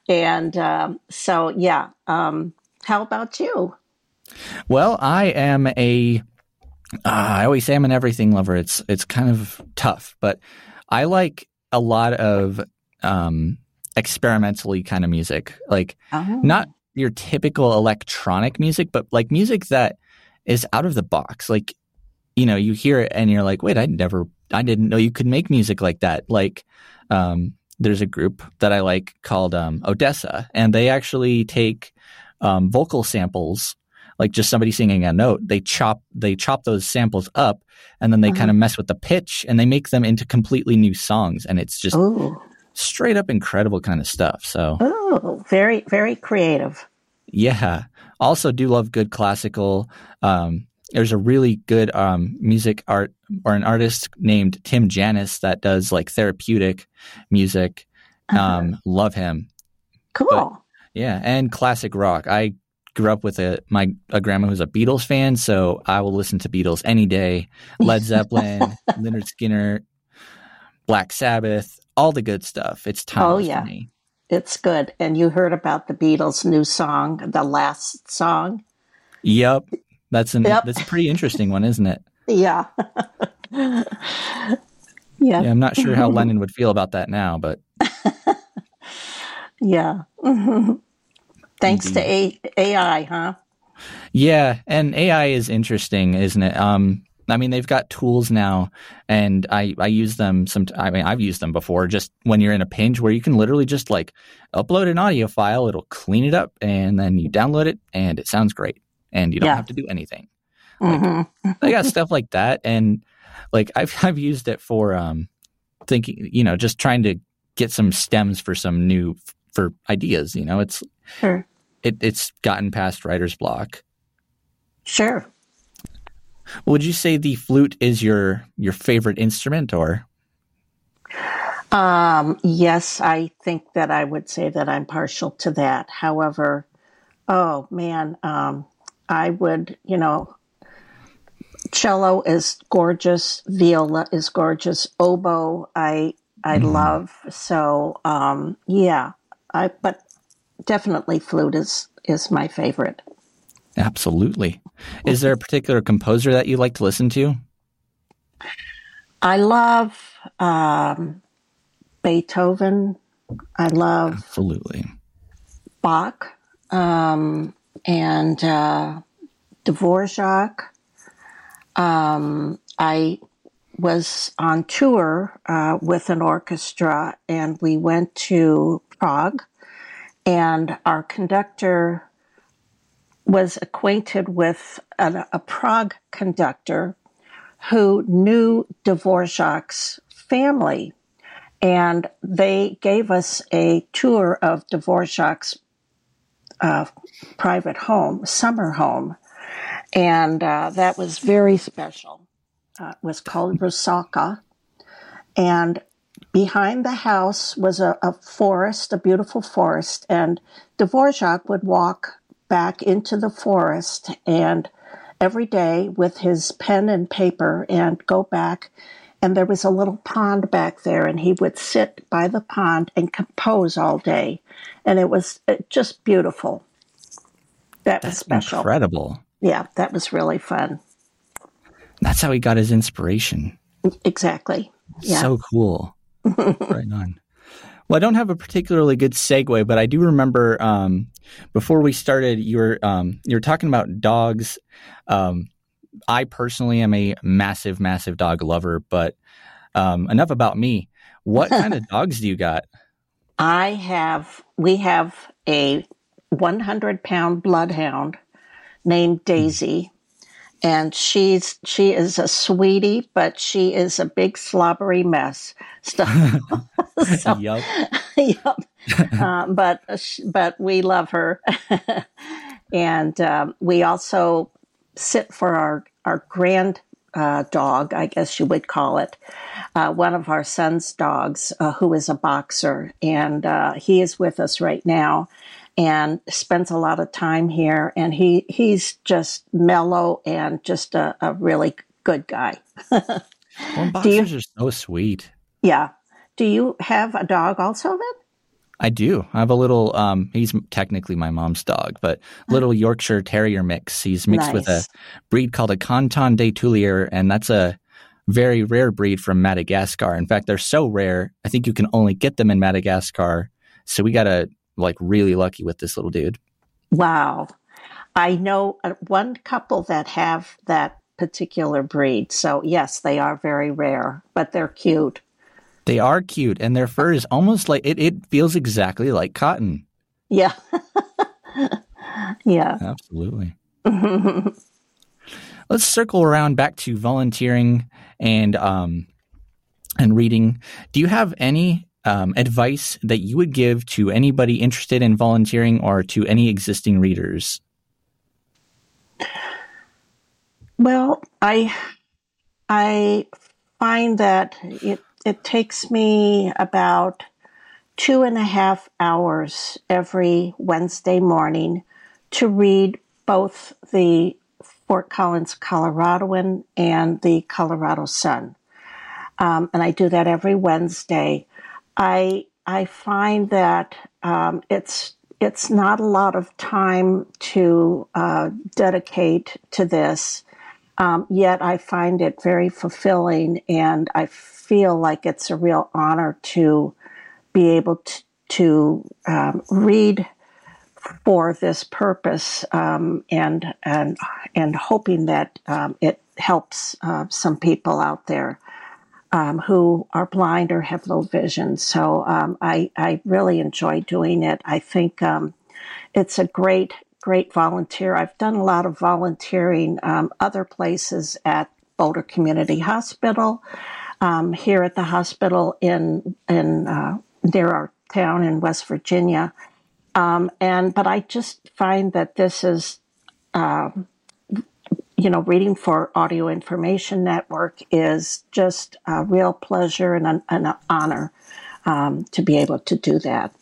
and 0.09 0.55
um, 0.57 0.99
so 1.09 1.49
yeah. 1.49 1.89
Um, 2.07 2.53
how 2.83 3.01
about 3.01 3.39
you? 3.39 3.75
Well, 4.67 4.97
I 4.99 5.25
am 5.25 5.67
a. 5.67 6.23
Uh, 6.93 6.99
I 7.09 7.45
always 7.45 7.65
say 7.65 7.75
I'm 7.75 7.85
an 7.85 7.91
everything 7.91 8.31
lover. 8.31 8.55
It's 8.55 8.81
it's 8.87 9.05
kind 9.05 9.29
of 9.29 9.61
tough, 9.75 10.15
but 10.19 10.39
I 10.89 11.03
like 11.05 11.47
a 11.71 11.79
lot 11.79 12.13
of 12.13 12.61
um, 13.03 13.57
experimentally 13.95 14.83
kind 14.83 15.03
of 15.03 15.09
music, 15.09 15.53
like 15.69 15.97
Oh. 16.13 16.39
not 16.43 16.69
your 16.93 17.09
typical 17.09 17.73
electronic 17.73 18.59
music, 18.59 18.91
but 18.91 19.05
like 19.11 19.31
music 19.31 19.65
that 19.67 19.97
is 20.45 20.65
out 20.73 20.85
of 20.85 20.95
the 20.95 21.03
box. 21.03 21.49
Like, 21.49 21.75
you 22.35 22.45
know, 22.45 22.55
you 22.55 22.73
hear 22.73 23.01
it 23.01 23.11
and 23.13 23.29
you're 23.29 23.43
like, 23.43 23.61
wait, 23.61 23.77
I 23.77 23.85
never, 23.85 24.25
I 24.51 24.61
didn't 24.61 24.89
know 24.89 24.97
you 24.97 25.11
could 25.11 25.27
make 25.27 25.49
music 25.49 25.81
like 25.81 25.99
that. 25.99 26.23
Like, 26.29 26.63
um, 27.09 27.53
there's 27.79 28.01
a 28.01 28.05
group 28.07 28.41
that 28.59 28.71
I 28.73 28.79
like 28.79 29.13
called 29.21 29.53
um, 29.53 29.81
Odesza, 29.81 30.47
and 30.55 30.73
they 30.73 30.89
actually 30.89 31.45
take 31.45 31.93
um, 32.41 32.71
vocal 32.71 33.03
samples 33.03 33.75
like 34.19 34.31
just 34.31 34.49
somebody 34.49 34.71
singing 34.71 35.05
a 35.05 35.13
note. 35.13 35.41
They 35.45 35.59
chop 35.59 36.01
they 36.13 36.35
chop 36.35 36.63
those 36.63 36.85
samples 36.87 37.29
up 37.35 37.63
and 38.01 38.11
then 38.11 38.21
they 38.21 38.29
Uh-huh. 38.29 38.37
kind 38.37 38.49
of 38.51 38.55
mess 38.57 38.77
with 38.77 38.87
the 38.87 38.95
pitch 38.95 39.45
and 39.47 39.59
they 39.59 39.65
make 39.65 39.89
them 39.89 40.03
into 40.05 40.25
completely 40.25 40.75
new 40.75 40.93
songs 40.93 41.45
and 41.45 41.59
it's 41.59 41.79
just 41.79 41.95
Oh, 41.95 42.35
straight 42.73 43.17
up 43.17 43.29
incredible 43.29 43.79
kind 43.81 43.99
of 43.99 44.07
stuff. 44.07 44.43
So 44.43 44.77
oh, 44.79 45.43
very, 45.49 45.83
very 45.89 46.15
creative. 46.15 46.87
yeah. 47.27 47.83
Also 48.19 48.51
do 48.51 48.67
love 48.67 48.91
good 48.91 49.11
classical. 49.11 49.89
Um 50.21 50.67
there's 50.93 51.11
a 51.11 51.17
really 51.17 51.57
good 51.67 51.93
um 51.95 52.37
music 52.39 52.81
art 52.87 53.13
or 53.45 53.53
an 53.55 53.63
artist 53.63 54.07
named 54.17 54.63
Tim 54.63 54.87
Janis 54.87 55.39
that 55.39 55.59
does 55.61 55.91
like 55.91 56.09
therapeutic 56.09 56.87
music. 57.29 57.85
Uh-huh. 58.29 58.41
Um 58.41 58.79
love 58.85 59.13
him. 59.13 59.49
cool. 60.13 60.63
Yeah, 60.93 61.21
and 61.23 61.51
classic 61.51 61.93
rock. 61.93 62.25
I 62.25 62.53
grew 62.97 63.11
up 63.13 63.23
with 63.23 63.39
a 63.39 63.59
my 63.69 63.93
a 64.09 64.19
grandma 64.19 64.47
who's 64.49 64.59
a 64.59 64.65
Beatles 64.67 65.05
fan, 65.05 65.37
so 65.37 65.81
I 65.85 66.01
will 66.01 66.13
listen 66.13 66.39
to 66.39 66.49
Beatles 66.49 66.81
any 66.83 67.05
day. 67.05 67.47
Led 67.79 68.01
Zeppelin, 68.01 68.59
Lynyrd 68.89 69.23
Skynyrd, 69.23 69.83
Black 70.87 71.13
Sabbath, 71.13 71.79
all 71.95 72.11
the 72.11 72.21
good 72.23 72.43
stuff. 72.43 72.87
It's 72.87 73.05
oh, 73.07 73.11
timeless 73.13 73.45
Oh, 73.45 73.47
yeah. 73.47 73.59
for 73.61 73.65
me. 73.67 73.89
It's 74.29 74.57
good. 74.57 74.93
And 74.99 75.15
you 75.15 75.29
heard 75.29 75.53
about 75.53 75.87
the 75.87 75.93
Beatles' 75.93 76.43
new 76.43 76.65
song, 76.65 77.17
the 77.17 77.43
last 77.43 78.11
song? 78.11 78.63
Yep, 79.21 79.69
that's 80.11 80.35
an 80.35 80.43
Yep. 80.43 80.65
that's 80.65 80.81
a 80.81 80.85
pretty 80.85 81.07
interesting 81.07 81.49
one, 81.49 81.63
isn't 81.63 81.85
it? 81.87 82.03
Yeah. 82.29 82.65
yeah. 83.51 83.83
Yeah, 85.19 85.39
I'm 85.39 85.59
not 85.59 85.77
sure 85.77 85.95
how 85.95 86.09
Lennon 86.09 86.39
would 86.41 86.51
feel 86.51 86.69
about 86.71 86.91
that 86.91 87.07
now, 87.09 87.37
but 87.37 87.61
Yeah. 89.61 90.01
Thanks 91.59 91.91
to 91.91 91.99
A- 91.99 92.39
AI, 92.57 93.03
huh? 93.03 93.33
Yeah, 94.11 94.59
and 94.67 94.95
AI 94.95 95.25
is 95.27 95.49
interesting, 95.49 96.13
isn't 96.15 96.41
it? 96.41 96.57
Um, 96.57 97.03
I 97.29 97.37
mean, 97.37 97.49
they've 97.51 97.67
got 97.67 97.89
tools 97.89 98.31
now, 98.31 98.69
and 99.09 99.45
I 99.49 99.75
I 99.77 99.87
use 99.87 100.15
them. 100.15 100.47
Some, 100.47 100.65
I 100.77 100.89
mean, 100.91 101.05
I've 101.05 101.19
used 101.19 101.41
them 101.41 101.51
before. 101.51 101.85
Just 101.87 102.11
when 102.23 102.39
you're 102.41 102.53
in 102.53 102.61
a 102.61 102.65
pinch, 102.65 103.01
where 103.01 103.11
you 103.11 103.21
can 103.21 103.35
literally 103.35 103.65
just 103.65 103.89
like 103.89 104.13
upload 104.55 104.87
an 104.89 104.97
audio 104.97 105.27
file, 105.27 105.67
it'll 105.67 105.87
clean 105.89 106.23
it 106.23 106.33
up, 106.33 106.53
and 106.61 106.97
then 106.99 107.19
you 107.19 107.29
download 107.29 107.65
it, 107.65 107.79
and 107.93 108.17
it 108.17 108.27
sounds 108.27 108.53
great, 108.53 108.81
and 109.11 109.33
you 109.33 109.39
don't 109.39 109.47
Yeah. 109.47 109.55
have 109.57 109.65
to 109.67 109.73
do 109.73 109.85
anything. 109.89 110.29
Like- 110.79 110.99
hmm 111.01 111.21
I 111.61 111.71
got 111.71 111.85
stuff 111.85 112.11
like 112.11 112.29
that, 112.31 112.61
and 112.63 113.03
like 113.51 113.71
I've 113.75 113.93
I've 114.03 114.17
used 114.17 114.47
it 114.47 114.61
for 114.61 114.93
um 114.95 115.27
thinking, 115.85 116.29
you 116.31 116.43
know, 116.43 116.55
just 116.55 116.79
trying 116.79 117.03
to 117.03 117.15
get 117.55 117.71
some 117.71 117.91
stems 117.91 118.39
for 118.39 118.55
some 118.55 118.87
new 118.87 119.15
for 119.53 119.73
ideas. 119.89 120.33
You 120.35 120.45
know, 120.45 120.59
it's 120.59 120.81
Sure. 121.07 121.45
it 121.83 121.97
it's 122.01 122.31
gotten 122.41 122.71
past 122.71 123.05
writer's 123.05 123.35
block. 123.35 123.83
Sure. 124.83 125.25
Would 126.65 126.83
you 126.83 126.93
say 126.93 127.17
the 127.17 127.35
flute 127.35 127.75
is 127.79 128.01
your 128.03 128.45
your 128.57 128.73
favorite 128.73 129.17
instrument, 129.19 129.73
or 129.73 130.05
Um, 131.71 132.39
yes, 132.43 133.01
I 133.01 133.31
think 133.43 133.63
that 133.73 133.91
I 133.91 134.03
would 134.03 134.29
say 134.29 134.49
that 134.49 134.69
I'm 134.69 134.85
partial 134.85 135.31
to 135.31 135.51
that. 135.51 135.89
However, 135.89 136.65
oh 137.27 137.67
man, 137.69 138.17
um, 138.23 138.65
I 139.09 139.31
would, 139.31 139.77
you 139.83 139.97
know, 139.97 140.33
cello 141.73 142.21
is 142.21 142.57
gorgeous, 142.69 143.43
viola 143.47 144.05
is 144.11 144.29
gorgeous, 144.29 144.87
oboe 144.99 145.69
I 145.75 146.13
I 146.43 146.59
Mhm. 146.59 146.73
love. 146.73 147.11
So 147.29 147.99
um, 148.05 148.57
yeah, 148.67 149.11
I 149.53 149.69
but 149.81 149.99
definitely 150.65 151.19
flute 151.19 151.55
is 151.55 151.87
is 152.03 152.31
my 152.31 152.47
favorite. 152.47 153.01
absolutely? 153.75 154.61
Is 155.05 155.21
there 155.21 155.33
a 155.33 155.37
particular 155.37 155.81
composer 155.81 156.31
that 156.33 156.47
you 156.47 156.57
like 156.57 156.75
to 156.75 156.83
listen 156.83 157.09
to? 157.09 157.35
I 159.21 159.37
love 159.37 160.13
um, 160.39 161.21
Beethoven. 162.03 162.97
I 163.57 163.67
love 163.67 164.13
Absolutely. 164.13 164.85
Bach 165.81 166.27
um, 166.71 167.53
and 167.85 168.43
uh, 168.43 169.01
Dvorak. 169.65 170.59
Um, 171.75 172.59
I 172.79 173.19
was 173.77 174.31
on 174.39 174.63
tour 174.63 175.39
uh, 175.45 175.77
with 175.81 176.09
an 176.09 176.21
orchestra 176.21 177.17
and 177.27 177.57
we 177.61 177.77
went 177.77 178.15
to 178.15 178.81
Prague, 178.97 179.43
and 180.27 180.77
our 180.85 181.03
conductor 181.03 182.03
was 183.25 183.57
acquainted 183.61 184.27
with 184.27 184.77
a, 184.99 185.39
Prague 185.39 185.95
conductor 186.11 186.97
who 187.69 188.03
knew 188.07 188.67
Dvorak's 188.83 190.01
family. 190.09 190.91
And 191.61 192.09
they 192.21 192.77
gave 192.81 193.09
us 193.09 193.41
a 193.53 193.87
tour 193.93 194.37
of 194.41 194.67
Dvorak's 194.67 195.59
uh, 196.59 196.85
private 197.37 197.77
home, 197.77 198.25
summer 198.25 198.71
home. 198.71 199.15
And 199.93 200.43
uh, 200.43 200.71
that 200.71 200.97
was 200.97 201.19
very 201.19 201.55
special. 201.55 202.27
Uh, 202.77 202.89
it 202.89 202.97
was 203.01 203.21
called 203.21 203.59
Vysoká. 203.59 204.41
And 205.37 205.81
behind 206.37 206.85
the 206.85 206.91
house 206.91 207.57
was 207.57 207.79
a, 207.79 207.97
a 208.03 208.13
forest, 208.13 208.93
a 208.93 208.97
beautiful 208.97 209.41
forest. 209.41 210.05
And 210.07 210.39
Dvorak 210.77 211.49
would 211.49 211.63
walk 211.63 212.19
back 212.47 212.83
into 212.83 213.17
the 213.17 213.31
forest 213.31 214.11
and 214.27 214.69
every 215.19 215.47
day 215.47 215.89
with 215.89 216.19
his 216.19 216.51
pen 216.51 216.89
and 216.89 217.09
paper 217.09 217.65
and 217.67 218.05
go 218.05 218.21
back 218.21 218.69
and 219.19 219.35
there 219.35 219.47
was 219.47 219.63
a 219.63 219.71
little 219.71 219.97
pond 220.03 220.51
back 220.51 220.83
there 220.83 221.07
and 221.07 221.19
he 221.19 221.33
would 221.41 221.57
sit 221.57 222.05
by 222.11 222.27
the 222.27 222.41
pond 222.41 222.91
and 222.95 223.11
compose 223.11 223.75
all 223.75 223.97
day 223.97 224.39
and 224.85 224.99
it 224.99 225.09
was 225.09 225.39
uh, 225.47 225.55
just 225.71 226.03
beautiful 226.03 226.63
that 227.83 228.03
was 228.05 228.15
special 228.15 228.59
incredible. 228.59 229.19
yeah 229.41 229.65
that 229.73 229.91
was 229.91 230.13
really 230.13 230.37
fun 230.37 230.79
That's 231.99 232.21
how 232.21 232.31
he 232.31 232.37
got 232.37 232.57
his 232.57 232.71
inspiration. 232.71 233.57
exactly 234.05 234.71
yeah 235.01 235.19
So 235.21 235.39
cool. 235.51 235.96
right 236.69 236.91
on. 236.91 237.19
Well, 237.87 237.97
I 237.97 237.99
don't 237.99 238.15
have 238.15 238.29
a 238.29 238.35
particularly 238.35 238.95
good 238.95 239.13
segue, 239.13 239.65
but 239.65 239.77
I 239.77 239.85
do 239.85 240.01
remember 240.01 240.61
um, 240.61 241.07
before 241.53 241.81
we 241.81 241.93
started, 241.93 242.39
you 242.39 242.57
were 242.57 242.79
um, 242.83 243.21
you 243.25 243.35
were 243.35 243.41
talking 243.41 243.69
about 243.69 244.01
dogs. 244.01 244.59
Um, 245.07 245.47
I 246.07 246.25
personally 246.25 246.81
am 246.81 246.93
a 246.93 247.15
massive, 247.23 247.79
massive 247.79 248.17
dog 248.17 248.43
lover, 248.43 248.81
but 248.81 249.15
um, 249.73 250.09
enough 250.09 250.31
about 250.31 250.57
me. 250.57 250.89
What 251.23 251.49
kind 251.49 251.73
of 251.73 251.87
dogs 251.89 252.19
do 252.19 252.27
you 252.27 252.35
got? 252.35 252.65
i 253.39 253.73
have 253.73 254.43
we 254.57 254.77
have 254.77 255.31
a 255.47 255.85
100 256.29 257.03
pound 257.03 257.43
bloodhound 257.43 258.17
named 258.83 259.23
daisy 259.25 259.91
and 260.63 260.93
she's 260.95 261.59
she 261.65 261.93
is 261.93 262.17
a 262.17 262.27
sweetie 262.27 263.09
but 263.13 263.39
she 263.39 263.73
is 263.73 263.99
a 263.99 264.05
big 264.05 264.37
slobbery 264.37 265.03
mess 265.03 265.53
so, 265.81 266.05
so 267.19 267.37
Yup. 267.37 267.63
yep. 268.17 268.59
uh, 269.19 269.47
but 269.47 269.81
but 270.25 270.59
we 270.59 270.81
love 270.81 271.09
her, 271.11 271.41
and 272.73 273.19
um, 273.21 273.55
we 273.59 273.83
also 273.83 274.49
sit 274.95 275.33
for 275.33 275.55
our 275.55 275.85
our 276.05 276.25
grand 276.29 276.81
uh, 277.13 277.43
dog, 277.51 277.93
I 277.93 278.07
guess 278.07 278.39
you 278.39 278.45
would 278.45 278.67
call 278.67 278.97
it, 278.97 279.17
uh, 279.75 279.91
one 279.91 280.13
of 280.13 280.29
our 280.29 280.43
son's 280.43 280.93
dogs, 280.93 281.53
uh, 281.59 281.73
who 281.73 281.93
is 281.93 282.09
a 282.09 282.15
boxer, 282.15 282.93
and 283.01 283.45
uh, 283.45 283.73
he 283.73 284.01
is 284.01 284.19
with 284.19 284.39
us 284.39 284.61
right 284.61 284.85
now. 284.85 285.29
And 285.77 286.19
spends 286.27 286.71
a 286.71 286.77
lot 286.77 286.99
of 286.99 287.11
time 287.11 287.49
here, 287.49 287.93
and 287.95 288.11
he 288.13 288.45
he's 288.49 288.95
just 289.05 289.43
mellow 289.53 290.21
and 290.25 290.63
just 290.63 290.95
a, 290.95 291.15
a 291.21 291.33
really 291.33 291.75
good 292.03 292.25
guy. 292.27 292.57
Well, 293.75 293.89
Do 294.03 294.09
you- 294.09 294.21
boxers 294.21 294.33
are 294.33 294.59
so 294.59 294.69
sweet. 294.69 295.31
Yeah. 295.63 295.89
Do 296.35 296.45
you 296.45 296.75
have 296.79 297.15
a 297.15 297.25
dog 297.25 297.59
also 297.59 297.89
then? 297.89 297.99
I 298.79 298.89
do. 298.89 299.25
I 299.33 299.39
have 299.39 299.49
a 299.49 299.55
little. 299.55 299.95
Um, 299.95 300.29
he's 300.33 300.53
technically 300.69 301.15
my 301.15 301.31
mom's 301.31 301.63
dog, 301.63 301.97
but 301.99 302.19
little 302.47 302.71
Yorkshire 302.71 303.23
Terrier 303.23 303.63
mix. 303.63 304.03
He's 304.03 304.27
mixed 304.27 304.53
with 304.53 304.67
a 304.67 304.85
breed 305.31 305.51
called 305.53 305.71
a 305.71 305.77
Coton 305.77 306.35
de 306.35 306.51
Tulear, 306.51 307.09
and 307.11 307.31
that's 307.31 307.49
a 307.49 307.79
very 308.27 308.63
rare 308.63 308.91
breed 308.91 309.19
from 309.19 309.41
Madagascar. 309.41 310.13
In 310.13 310.27
fact, 310.27 310.45
they're 310.45 310.59
so 310.59 310.85
rare. 310.85 311.33
I 311.43 311.49
think 311.49 311.65
you 311.65 311.73
can 311.73 311.87
only 311.93 312.13
get 312.13 312.37
them 312.37 312.51
in 312.51 312.59
Madagascar. 312.59 313.49
So 313.85 314.03
we 314.03 314.11
got 314.11 314.27
a 314.27 314.47
like 314.77 314.95
really 314.99 315.35
lucky 315.35 315.63
with 315.63 315.79
this 315.79 315.97
little 315.97 316.11
dude. 316.11 316.37
Wow. 316.91 317.47
I 318.15 318.35
know 318.35 318.77
uh, 318.83 318.93
one 319.07 319.35
couple 319.35 319.83
that 319.83 320.07
have 320.07 320.57
that 320.65 320.97
particular 321.17 321.83
breed. 321.83 322.31
So, 322.31 322.63
yes, 322.63 323.01
they 323.01 323.19
are 323.19 323.37
very 323.37 323.71
rare, 323.71 324.23
but 324.33 324.51
they're 324.51 324.67
cute. 324.67 325.21
They 325.85 325.99
are 325.99 326.21
cute, 326.21 326.57
and 326.59 326.75
their 326.75 326.87
fur 326.87 327.13
is 327.13 327.25
almost 327.31 327.69
like 327.69 327.81
it. 327.85 327.97
It 327.97 328.25
feels 328.25 328.57
exactly 328.57 329.11
like 329.11 329.33
cotton. 329.33 329.85
Yeah. 330.29 330.51
yeah. 332.45 332.77
Absolutely. 332.81 333.55
Let's 335.69 335.85
circle 335.85 336.23
around 336.23 336.55
back 336.55 336.75
to 336.77 336.97
volunteering 336.97 337.89
and 338.19 338.55
um, 338.57 339.07
and 339.97 340.15
reading. 340.15 340.61
Do 340.91 340.99
you 340.99 341.07
have 341.07 341.33
any 341.37 341.86
um, 342.07 342.33
advice 342.37 342.97
that 343.03 343.19
you 343.19 343.35
would 343.35 343.53
give 343.53 343.85
to 343.85 344.09
anybody 344.09 344.61
interested 344.61 345.01
in 345.01 345.17
volunteering 345.17 345.81
or 345.81 346.03
to 346.03 346.25
any 346.25 346.47
existing 346.47 346.99
readers? 346.99 347.59
Well, 350.77 351.21
I 351.41 351.75
I 352.69 353.27
find 353.79 354.17
that 354.19 354.55
it 354.63 355.03
it 355.25 355.43
takes 355.43 355.91
me 355.91 356.53
about 356.55 357.23
two 357.97 358.23
and 358.23 358.37
a 358.37 358.43
half 358.43 358.87
hours 358.99 359.77
every 359.89 360.53
Wednesday 360.57 361.19
morning 361.19 361.83
to 362.31 362.47
read 362.47 362.99
both 363.25 363.73
the 363.91 364.37
Fort 364.87 365.09
Collins 365.09 365.55
Coloradoan 365.55 366.63
and 366.77 367.19
the 367.21 367.41
Colorado 367.41 368.05
Sun. 368.05 368.55
Um, 369.39 369.69
and 369.73 369.83
I 369.83 369.91
do 369.91 370.07
that 370.09 370.27
every 370.27 370.55
Wednesday. 370.55 371.45
I 371.97 372.45
I 372.65 372.85
find 372.85 373.49
that 373.49 373.95
um, 374.21 374.61
it's 374.69 375.15
it's 375.39 375.69
not 375.69 375.99
a 375.99 376.05
lot 376.05 376.35
of 376.35 376.55
time 376.57 377.25
to 377.39 378.07
uh, 378.15 378.49
dedicate 378.75 379.57
to 379.71 379.85
this. 379.85 380.43
Um, 380.99 381.27
yet 381.29 381.61
I 381.61 381.77
find 381.77 382.21
it 382.21 382.41
very 382.41 382.69
fulfilling, 382.69 383.61
and 383.69 384.09
I 384.15 384.25
feel 384.27 384.97
like 384.97 385.25
it's 385.25 385.49
a 385.49 385.55
real 385.55 385.89
honor 385.93 386.39
to 386.41 386.95
be 387.53 387.69
able 387.71 387.97
to, 387.97 388.23
to 388.49 389.03
um, 389.27 389.63
read 389.69 390.25
for 391.23 391.53
this 391.53 391.83
purpose, 391.83 392.65
um, 392.71 393.23
and 393.29 393.73
and 393.83 394.17
and 394.55 394.75
hoping 394.75 395.27
that 395.27 395.59
um, 395.67 395.95
it 396.01 396.21
helps 396.37 396.95
uh, 397.01 397.25
some 397.29 397.57
people 397.57 397.99
out 397.99 398.27
there 398.27 398.59
um, 399.31 399.59
who 399.59 400.07
are 400.13 400.25
blind 400.25 400.71
or 400.71 400.81
have 400.81 401.07
low 401.07 401.21
vision. 401.21 401.77
So 401.77 402.23
um, 402.25 402.57
I 402.61 402.91
I 402.95 403.21
really 403.25 403.59
enjoy 403.59 404.01
doing 404.01 404.43
it. 404.43 404.61
I 404.65 404.79
think 404.79 405.21
it's 406.13 406.39
a 406.39 406.47
great 406.47 406.93
great 407.21 407.51
volunteer. 407.51 408.15
I've 408.15 408.37
done 408.37 408.55
a 408.55 408.63
lot 408.63 408.85
of 408.85 408.97
volunteering 408.97 409.99
um, 410.01 410.31
other 410.39 410.63
places 410.63 411.37
at 411.43 411.69
Boulder 411.97 412.23
Community 412.23 412.79
Hospital, 412.79 413.61
um, 414.21 414.53
here 414.53 414.81
at 414.83 414.95
the 414.95 415.03
hospital 415.03 415.75
in 415.81 416.35
in 416.47 416.87
uh, 416.87 417.17
near 417.53 417.67
our 417.67 417.91
town 418.13 418.43
in 418.43 418.61
West 418.61 418.85
Virginia, 418.87 419.53
um, 420.15 420.49
and 420.61 420.93
but 420.93 421.05
I 421.05 421.19
just 421.21 421.69
find 421.75 422.13
that 422.13 422.35
this 422.35 422.63
is. 422.63 422.99
You 425.17 425.31
know, 425.31 425.41
reading 425.41 425.73
for 425.73 426.11
Audio 426.13 426.47
Information 426.47 427.23
Network 427.23 427.79
is 427.89 428.43
just 428.51 428.97
a 429.07 429.23
real 429.23 429.51
pleasure 429.51 430.13
and 430.13 430.27
an, 430.27 430.43
an 430.49 430.75
honor 430.89 431.31
um, 431.85 432.23
to 432.25 432.43
be 432.43 432.57
able 432.57 432.79
to 432.79 432.95
do 432.95 433.17
that. 433.19 433.53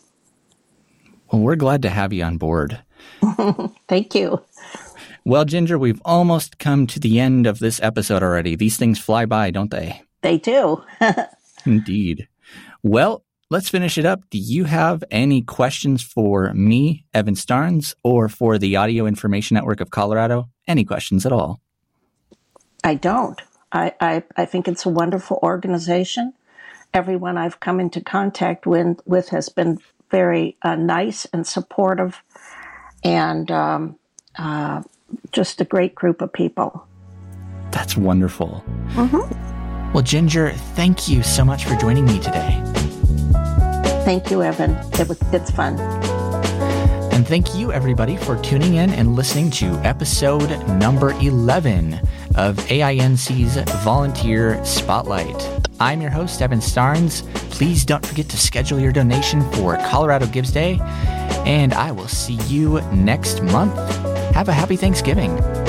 Well, 1.31 1.41
we're 1.41 1.55
glad 1.55 1.81
to 1.83 1.89
have 1.89 2.11
you 2.11 2.23
on 2.23 2.37
board. 2.37 2.81
Thank 3.87 4.13
you. 4.15 4.43
Well, 5.23 5.45
Ginger, 5.45 5.79
we've 5.79 6.01
almost 6.03 6.59
come 6.59 6.87
to 6.87 6.99
the 6.99 7.19
end 7.19 7.47
of 7.47 7.59
this 7.59 7.81
episode 7.81 8.21
already. 8.21 8.55
These 8.55 8.77
things 8.77 8.99
fly 8.99 9.25
by, 9.25 9.49
don't 9.49 9.71
they? 9.71 10.01
They 10.21 10.37
do. 10.37 10.83
Indeed. 11.65 12.27
Well, 12.83 13.23
let's 13.49 13.69
finish 13.69 13.97
it 13.97 14.05
up. 14.05 14.21
Do 14.29 14.37
you 14.37 14.65
have 14.65 15.03
any 15.09 15.41
questions 15.41 16.03
for 16.03 16.53
me, 16.53 17.05
Evan 17.13 17.35
Starnes, 17.35 17.95
or 18.03 18.27
for 18.27 18.57
the 18.57 18.75
Audio 18.75 19.05
Information 19.05 19.55
Network 19.55 19.79
of 19.79 19.89
Colorado? 19.89 20.49
Any 20.67 20.83
questions 20.83 21.25
at 21.25 21.31
all? 21.31 21.61
I 22.83 22.95
don't. 22.95 23.41
I, 23.71 23.93
I, 23.99 24.23
I 24.37 24.45
think 24.45 24.67
it's 24.67 24.85
a 24.85 24.89
wonderful 24.89 25.39
organization. 25.43 26.33
Everyone 26.93 27.37
I've 27.37 27.59
come 27.59 27.79
into 27.79 28.01
contact 28.01 28.65
with, 28.65 28.99
with 29.05 29.29
has 29.29 29.49
been 29.49 29.79
very 30.11 30.55
uh, 30.61 30.75
nice 30.75 31.25
and 31.33 31.45
supportive 31.45 32.21
and 33.03 33.51
um, 33.51 33.97
uh, 34.37 34.81
just 35.31 35.61
a 35.61 35.65
great 35.65 35.93
group 35.93 36.21
of 36.21 36.31
people. 36.31 36.87
That's 37.71 37.97
wonderful. 37.97 38.63
Mm-hmm. 38.93 39.91
Well, 39.91 40.03
Ginger, 40.03 40.51
thank 40.75 41.07
you 41.07 41.23
so 41.23 41.43
much 41.43 41.65
for 41.65 41.75
joining 41.75 42.05
me 42.05 42.19
today. 42.19 42.61
Thank 44.05 44.29
you, 44.31 44.43
Evan. 44.43 44.71
It 44.93 45.07
was, 45.07 45.21
it's 45.33 45.51
fun. 45.51 45.77
And 47.15 47.25
thank 47.25 47.55
you, 47.55 47.71
everybody, 47.71 48.17
for 48.17 48.35
tuning 48.41 48.73
in 48.75 48.89
and 48.89 49.15
listening 49.15 49.49
to 49.51 49.67
episode 49.85 50.49
number 50.67 51.11
11 51.11 51.93
of 52.35 52.57
AINC's 52.57 53.55
Volunteer 53.85 54.63
Spotlight. 54.65 55.49
I'm 55.79 56.01
your 56.01 56.11
host, 56.11 56.41
Evan 56.41 56.59
Starnes. 56.59 57.25
Please 57.51 57.85
don't 57.85 58.05
forget 58.05 58.27
to 58.27 58.37
schedule 58.37 58.81
your 58.81 58.91
donation 58.91 59.49
for 59.53 59.77
Colorado 59.77 60.25
Gives 60.25 60.51
Day, 60.51 60.77
and 61.45 61.73
I 61.73 61.93
will 61.93 62.09
see 62.09 62.35
you 62.49 62.81
next 62.91 63.41
month. 63.41 63.77
Have 64.35 64.49
a 64.49 64.53
happy 64.53 64.75
Thanksgiving. 64.75 65.64